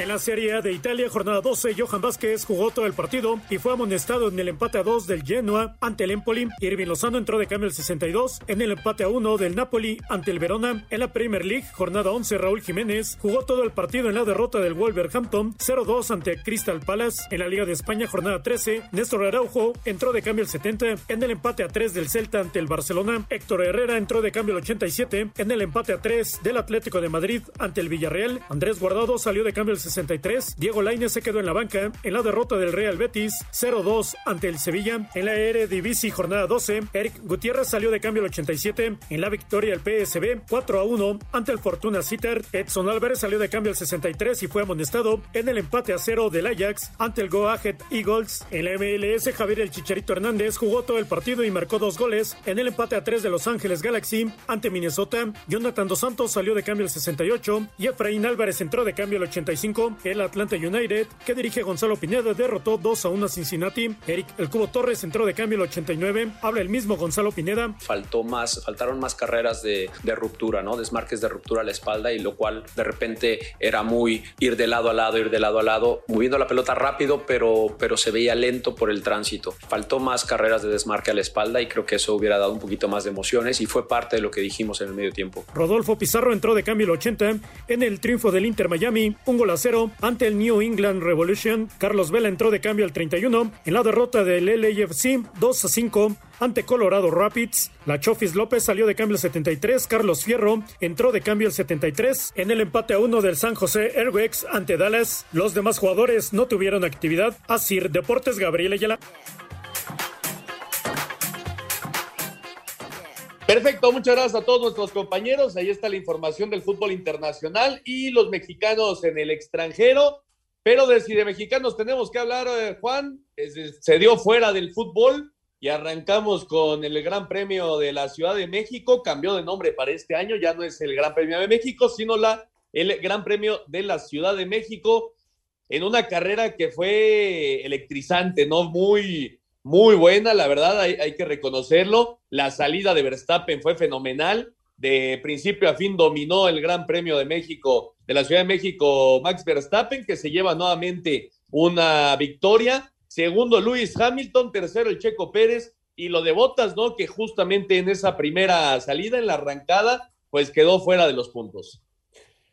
[0.00, 3.58] En la Serie A de Italia, jornada 12, Johan Vázquez jugó todo el partido y
[3.58, 6.48] fue amonestado en el empate a 2 del Genoa ante el Empoli.
[6.58, 10.30] Irving Lozano entró de cambio el 62 en el empate a 1 del Napoli ante
[10.30, 10.86] el Verona.
[10.88, 14.58] En la Premier League, jornada 11, Raúl Jiménez jugó todo el partido en la derrota
[14.60, 17.24] del Wolverhampton 0-2 ante Crystal Palace.
[17.30, 21.22] En la Liga de España, jornada 13, Néstor Araujo entró de cambio el 70 en
[21.22, 23.26] el empate a 3 del Celta ante el Barcelona.
[23.28, 27.10] Héctor Herrera entró de cambio el 87 en el empate a 3 del Atlético de
[27.10, 28.40] Madrid ante el Villarreal.
[28.48, 30.56] Andrés Guardado salió de cambio el 63.
[30.56, 34.48] Diego Lainez se quedó en la banca en la derrota del Real Betis 0-2 ante
[34.48, 35.10] el Sevilla.
[35.14, 39.76] En la Eredivisie jornada 12, Eric Gutiérrez salió de cambio el 87 en la victoria
[39.76, 42.44] del PSB 4-1 ante el Fortuna Sitter.
[42.52, 46.30] Edson Álvarez salió de cambio el 63 y fue amonestado en el empate a 0
[46.30, 48.44] del Ajax ante el Go Ahead Eagles.
[48.50, 52.36] En la MLS, Javier el Chicharito Hernández jugó todo el partido y marcó dos goles
[52.46, 55.32] en el empate a 3 de Los Ángeles Galaxy ante Minnesota.
[55.48, 59.24] Jonathan Dos Santos salió de cambio el 68 y Efraín Álvarez entró de cambio el
[59.24, 59.69] 85
[60.04, 63.94] el Atlanta United, que dirige Gonzalo Pineda, derrotó 2 a 1 a Cincinnati.
[64.06, 66.32] Eric El Cubo Torres entró de cambio el 89.
[66.42, 67.74] Habla el mismo Gonzalo Pineda.
[67.78, 70.76] Faltó más, faltaron más carreras de, ruptura, ¿no?
[70.76, 74.66] Desmarques de ruptura a la espalda y lo cual de repente era muy ir de
[74.66, 78.10] lado a lado, ir de lado a lado, moviendo la pelota rápido, pero, pero se
[78.10, 79.52] veía lento por el tránsito.
[79.68, 82.58] Faltó más carreras de desmarque a la espalda y creo que eso hubiera dado un
[82.58, 85.44] poquito más de emociones y fue parte de lo que dijimos en el medio tiempo.
[85.54, 89.59] Rodolfo Pizarro entró de cambio el 80 en el triunfo del Inter Miami, un golazo
[89.60, 91.68] 0 ante el New England Revolution.
[91.78, 96.16] Carlos Vela entró de cambio al 31 en la derrota del LAFC 2 a 5
[96.40, 97.70] ante Colorado Rapids.
[97.86, 99.86] La Chofis López salió de cambio el 73.
[99.86, 103.92] Carlos Fierro entró de cambio el 73 en el empate a uno del San José
[103.96, 105.26] Airwax ante Dallas.
[105.32, 107.36] Los demás jugadores no tuvieron actividad.
[107.46, 108.98] Asir Deportes Gabriel Ayala.
[113.52, 115.56] Perfecto, muchas gracias a todos nuestros compañeros.
[115.56, 120.22] Ahí está la información del fútbol internacional y los mexicanos en el extranjero.
[120.62, 123.24] Pero de si de mexicanos tenemos que hablar, eh, Juan,
[123.80, 128.46] se dio fuera del fútbol y arrancamos con el Gran Premio de la Ciudad de
[128.46, 129.02] México.
[129.02, 132.16] Cambió de nombre para este año, ya no es el Gran Premio de México, sino
[132.16, 135.16] la, el Gran Premio de la Ciudad de México
[135.68, 138.62] en una carrera que fue electrizante, ¿no?
[138.70, 142.20] Muy, muy buena, la verdad, hay, que reconocerlo.
[142.30, 144.54] La salida de Verstappen fue fenomenal.
[144.76, 149.20] De principio a fin dominó el Gran Premio de México, de la Ciudad de México,
[149.22, 152.90] Max Verstappen, que se lleva nuevamente una victoria.
[153.06, 154.52] Segundo, Luis Hamilton.
[154.52, 155.74] Tercero, el Checo Pérez.
[155.94, 156.96] Y lo de Botas, ¿no?
[156.96, 161.82] Que justamente en esa primera salida, en la arrancada, pues quedó fuera de los puntos.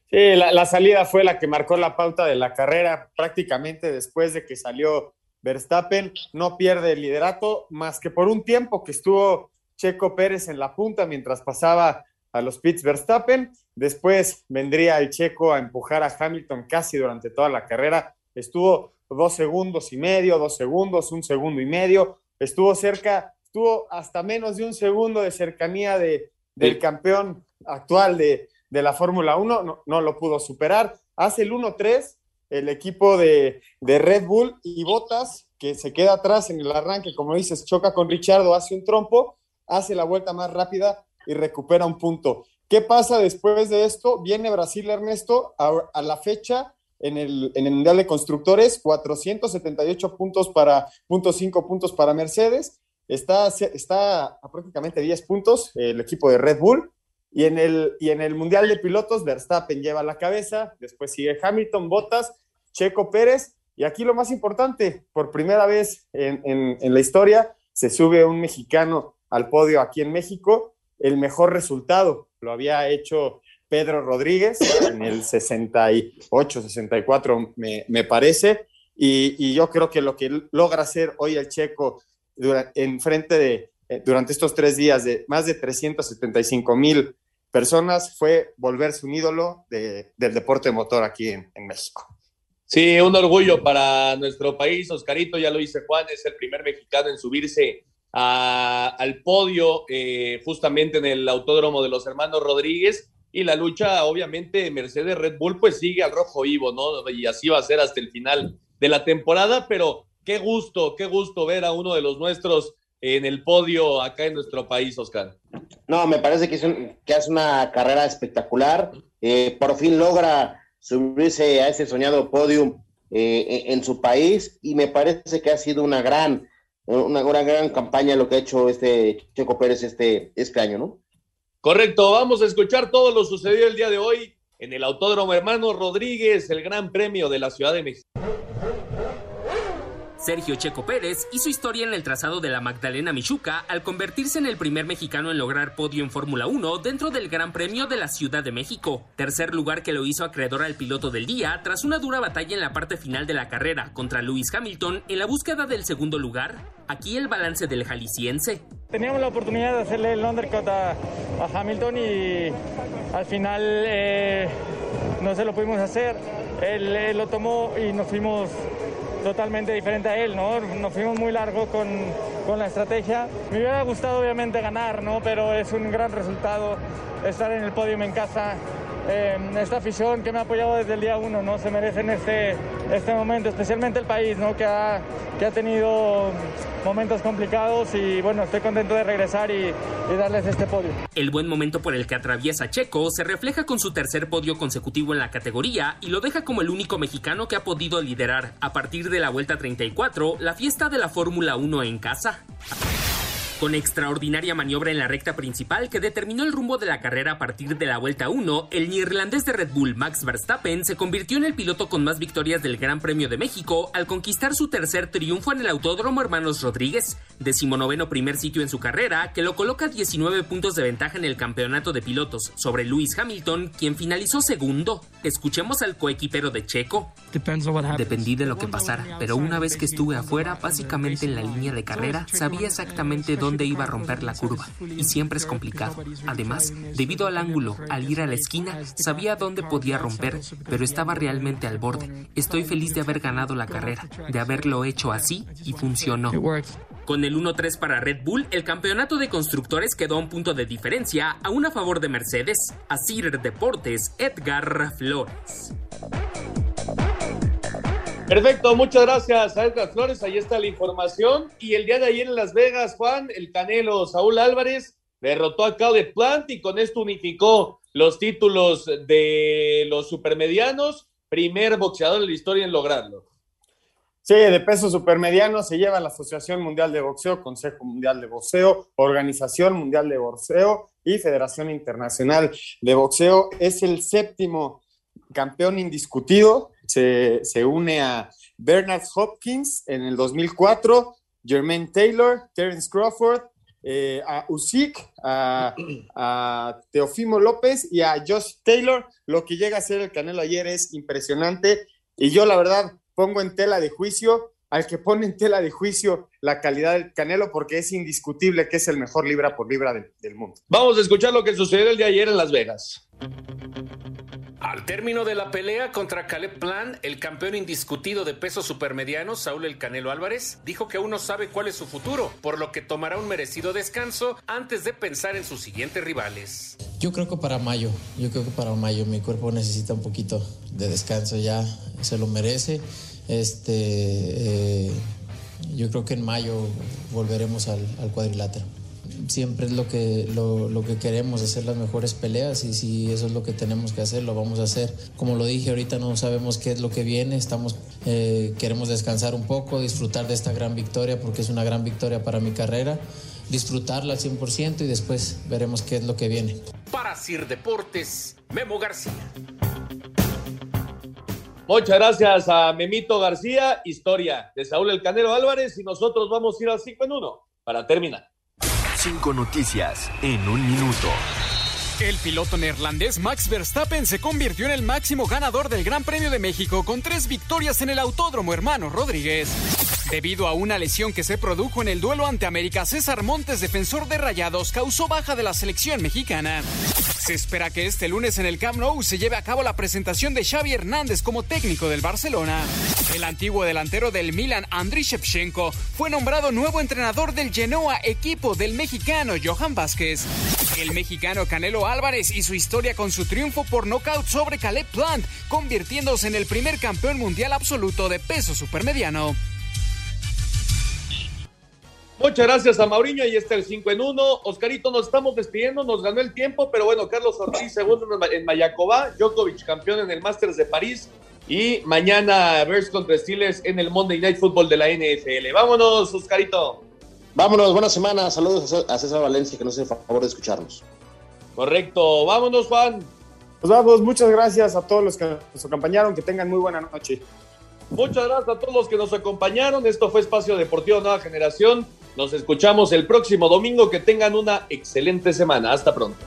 [0.10, 4.46] Sí, la, salida fue la que marcó la pauta de la carrera prácticamente después de
[4.46, 5.16] que salió
[5.48, 6.12] Verstappen.
[6.34, 10.76] No pierde el liderato más que por un tiempo que estuvo Checo Pérez en la
[10.76, 13.54] punta mientras pasaba a los pits Verstappen.
[13.74, 18.14] Después vendría el Checo a empujar a Hamilton casi durante toda la carrera.
[18.36, 22.20] Estuvo dos segundos y medio, dos segundos, un segundo y medio.
[22.40, 26.80] Estuvo cerca, estuvo hasta menos de un segundo de cercanía de, del sí.
[26.80, 29.64] campeón actual de, de la Fórmula 1.
[29.64, 31.00] No, no, lo pudo superar.
[31.16, 32.17] Hace el 1-3
[32.50, 37.16] el equipo de, de Red Bull y Botas, que se queda atrás en el arranque,
[37.16, 41.86] como dices, choca con Richardo, hace un trompo, hace la vuelta más rápida y recupera
[41.86, 42.46] un punto.
[42.70, 44.22] ¿Qué pasa después de esto?
[44.22, 50.18] Viene Brasil, Ernesto, a, a la fecha en el, en el Mundial de Constructores, 478
[50.18, 56.30] puntos para, puntos 5 puntos para Mercedes, está, está a prácticamente 10 puntos el equipo
[56.30, 56.92] de Red Bull,
[57.38, 61.38] y en, el, y en el Mundial de Pilotos, Verstappen lleva la cabeza, después sigue
[61.40, 62.34] Hamilton, Bottas,
[62.72, 66.42] Checo Pérez, y aquí lo más importante, por primera vez en,
[66.82, 72.28] en, la historia, se sube un mexicano al podio aquí en México, el mejor resultado
[72.42, 74.58] lo había hecho Pedro Rodríguez
[74.90, 78.66] en el 68, 64, me, me parece.
[78.96, 82.02] Y, y, yo creo que lo que logra hacer hoy el checo
[82.36, 87.16] durante, en frente de, eh, durante estos tres días de más de 375 mil
[87.52, 92.08] personas fue volverse un ídolo de, del deporte motor aquí en, en, México.
[92.66, 94.92] Sí, un orgullo para nuestro país.
[94.92, 100.42] Oscarito, ya lo dice Juan, es el primer mexicano en subirse a, al podio eh,
[100.44, 105.60] justamente en el autódromo de los hermanos Rodríguez y la lucha, obviamente, Mercedes Red Bull,
[105.60, 107.08] pues sigue al rojo vivo, ¿no?
[107.10, 111.06] Y así va a ser hasta el final de la temporada, pero qué gusto, qué
[111.06, 115.38] gusto ver a uno de los nuestros en el podio acá en nuestro país, Oscar.
[115.88, 118.92] No, me parece que, es un, que hace una carrera espectacular.
[119.22, 124.88] Eh, por fin logra subirse a ese soñado podium eh, en su país y me
[124.88, 126.48] parece que ha sido una gran,
[126.86, 131.00] una, una gran campaña lo que ha hecho este Checo Pérez este, este año, ¿no?
[131.62, 135.74] Correcto, vamos a escuchar todo lo sucedido el día de hoy en el Autódromo Hermano
[135.74, 138.08] Rodríguez, el Gran Premio de la Ciudad de México.
[140.18, 144.48] Sergio Checo Pérez hizo historia en el trazado de la Magdalena Michuca al convertirse en
[144.48, 148.08] el primer mexicano en lograr podio en Fórmula 1 dentro del Gran Premio de la
[148.08, 149.04] Ciudad de México.
[149.16, 152.62] Tercer lugar que lo hizo acreedor al piloto del día tras una dura batalla en
[152.62, 156.56] la parte final de la carrera contra Lewis Hamilton en la búsqueda del segundo lugar.
[156.88, 158.62] Aquí el balance del jalisciense.
[158.90, 160.96] Teníamos la oportunidad de hacerle el undercut a,
[161.54, 162.52] Hamilton y
[163.14, 164.50] al final eh,
[165.22, 166.16] no se lo pudimos hacer.
[166.62, 168.50] Él lo tomó y nos fuimos
[169.28, 170.62] totalmente diferente a él, ¿no?
[170.62, 171.86] Nos fuimos muy largo con,
[172.46, 173.28] con, la estrategia.
[173.52, 175.20] Me hubiera gustado obviamente ganar, ¿no?
[175.22, 176.78] Pero es un gran resultado
[177.26, 178.54] estar en el podio en casa.
[179.10, 181.58] Eh, esta afición que me ha apoyado desde el día uno, ¿no?
[181.58, 182.56] Se merecen este,
[182.92, 184.56] este momento, especialmente el país, ¿no?
[184.56, 185.02] Que ha,
[185.40, 186.32] que ha tenido
[186.84, 189.74] momentos complicados y bueno, estoy contento de regresar y,
[190.14, 190.90] y, darles este podio.
[191.16, 195.14] El buen momento por el que atraviesa Checo se refleja con su tercer podio consecutivo
[195.14, 198.74] en la categoría y lo deja como el único mexicano que ha podido liderar a
[198.74, 202.44] partir de la vuelta 34 la fiesta de la Fórmula 1 en casa.
[203.60, 207.38] Con extraordinaria maniobra en la recta principal que determinó el rumbo de la carrera a
[207.40, 211.44] partir de la vuelta 1, el neerlandés de Red Bull Max Verstappen se convirtió en
[211.44, 215.54] el piloto con más victorias del Gran Premio de México al conquistar su tercer triunfo
[215.54, 220.44] en el Autódromo Hermanos Rodríguez, decimonoveno primer sitio en su carrera, que lo coloca 19
[220.44, 225.04] puntos de ventaja en el campeonato de pilotos sobre Lewis Hamilton, quien finalizó segundo.
[225.24, 227.12] Escuchemos al coequipero de Checo.
[227.98, 231.74] Dependí de lo que pasara, pero una vez que estuve afuera, básicamente en la línea
[231.74, 236.04] de carrera, sabía exactamente dónde dónde iba a romper la curva, y siempre es complicado.
[236.26, 241.16] Además, debido al ángulo, al ir a la esquina, sabía dónde podía romper, pero estaba
[241.16, 242.28] realmente al borde.
[242.36, 246.32] Estoy feliz de haber ganado la carrera, de haberlo hecho así y funcionó.
[247.06, 250.66] Con el 1-3 para Red Bull, el campeonato de constructores quedó a un punto de
[250.66, 252.74] diferencia, aún a favor de Mercedes.
[252.90, 255.74] Asir Deportes, Edgar Flores.
[258.28, 260.22] Perfecto, muchas gracias a Edgar Flores.
[260.22, 261.50] Ahí está la información.
[261.60, 265.78] Y el día de ayer en Las Vegas, Juan, el Canelo Saúl Álvarez derrotó a
[265.78, 271.08] Claude Plant y con esto unificó los títulos de los supermedianos.
[271.30, 273.24] Primer boxeador de la historia en lograrlo.
[274.24, 278.90] Sí, de peso supermediano se lleva la Asociación Mundial de Boxeo, Consejo Mundial de Boxeo,
[278.98, 282.52] Organización Mundial de Boxeo y Federación Internacional
[282.82, 283.52] de Boxeo.
[283.58, 284.82] Es el séptimo
[285.34, 291.16] campeón indiscutido se, se, une a Bernard Hopkins en el 2004,
[291.46, 293.42] Jermaine Taylor, Terence Crawford,
[293.84, 295.76] eh, a Usyk, a,
[296.16, 299.06] a, Teofimo López y a Josh Taylor.
[299.26, 303.40] Lo que llega a ser el Canelo ayer es impresionante y yo la verdad pongo
[303.40, 307.52] en tela de juicio al que pone en tela de juicio la calidad del Canelo
[307.52, 310.60] porque es indiscutible que es el mejor libra por libra del, del mundo.
[310.68, 313.08] Vamos a escuchar lo que sucedió el día ayer en Las Vegas.
[314.60, 319.66] Al término de la pelea contra Caleb Plan, el campeón indiscutido de peso supermediano, Saúl
[319.66, 322.82] El Canelo Álvarez, dijo que aún no sabe cuál es su futuro, por lo que
[322.82, 326.76] tomará un merecido descanso antes de pensar en sus siguientes rivales.
[327.00, 330.44] Yo creo que para mayo, yo creo que para mayo mi cuerpo necesita un poquito
[330.72, 331.64] de descanso ya,
[332.02, 332.82] se lo merece.
[333.28, 334.92] Este, eh,
[335.76, 336.68] yo creo que en mayo
[337.12, 338.66] volveremos al, al cuadrilátero.
[339.28, 343.32] Siempre es lo que, lo, que queremos, hacer las mejores peleas y si eso es
[343.32, 344.94] lo que tenemos que hacer, lo vamos a hacer.
[345.16, 349.36] Como lo dije, ahorita no sabemos qué es lo que viene, estamos, eh, queremos descansar
[349.36, 353.00] un poco, disfrutar de esta gran victoria porque es una gran victoria para mi carrera,
[353.50, 356.56] disfrutarla al 100% y después veremos qué es lo que viene.
[356.92, 359.14] Para Sir Deportes, Memo García.
[361.68, 366.64] Muchas gracias a Memito García, historia de Saúl El Canelo Álvarez y nosotros vamos a
[366.64, 368.26] ir al 5 en 1 para terminar.
[368.98, 371.08] Cinco noticias en un minuto.
[372.00, 376.40] El piloto neerlandés Max Verstappen se convirtió en el máximo ganador del Gran Premio de
[376.40, 379.50] México con tres victorias en el Autódromo Hermano Rodríguez.
[380.10, 384.08] Debido a una lesión que se produjo en el duelo ante América, César Montes, defensor
[384.08, 386.64] de Rayados, causó baja de la selección mexicana.
[387.28, 390.34] Se espera que este lunes en el Camp Nou se lleve a cabo la presentación
[390.34, 392.64] de Xavi Hernández como técnico del Barcelona.
[393.14, 398.76] El antiguo delantero del Milan, Andriy Shevchenko, fue nombrado nuevo entrenador del Genoa, equipo del
[398.76, 400.24] mexicano Johan Vázquez.
[400.78, 405.26] El mexicano Canelo Álvarez y su historia con su triunfo por nocaut sobre Caleb Plant,
[405.50, 409.36] convirtiéndose en el primer campeón mundial absoluto de peso supermediano.
[412.20, 413.26] Muchas gracias a Mauriño.
[413.26, 414.24] y está el 5 en 1.
[414.44, 419.12] Oscarito, nos estamos despidiendo, nos ganó el tiempo, pero bueno, Carlos Ortiz, segundo en Mayacobá,
[419.18, 421.10] Djokovic, campeón en el Masters de París,
[421.48, 425.54] y mañana Bears contra Steelers en el Monday Night Football de la NFL.
[425.54, 426.84] Vámonos, Oscarito.
[427.36, 428.32] Vámonos, buena semana.
[428.32, 430.84] Saludos a César Valencia, que nos hace el favor de escucharnos.
[431.56, 432.26] Correcto.
[432.26, 433.00] Vámonos, Juan.
[433.62, 434.02] Nos vamos.
[434.02, 436.16] Muchas gracias a todos los que nos acompañaron.
[436.16, 437.22] Que tengan muy buena noche.
[437.90, 439.86] Muchas gracias a todos los que nos acompañaron.
[439.86, 441.86] Esto fue Espacio Deportivo Nueva Generación.
[442.18, 443.92] Nos escuchamos el próximo domingo.
[443.92, 445.72] Que tengan una excelente semana.
[445.72, 446.18] Hasta pronto.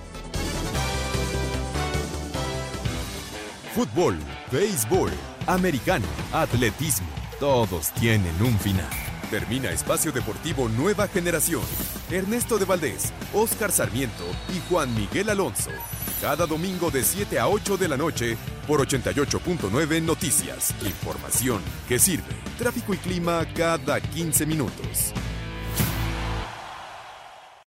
[3.74, 4.16] Fútbol,
[4.52, 5.10] béisbol,
[5.48, 7.08] americano, atletismo.
[7.40, 8.88] Todos tienen un final.
[9.30, 11.62] Termina Espacio Deportivo Nueva Generación.
[12.10, 14.24] Ernesto de Valdés, Oscar Sarmiento
[14.54, 15.70] y Juan Miguel Alonso.
[16.20, 18.36] Cada domingo de 7 a 8 de la noche
[18.68, 20.74] por 88.9 Noticias.
[20.84, 22.34] Información que sirve.
[22.58, 25.14] Tráfico y clima cada 15 minutos.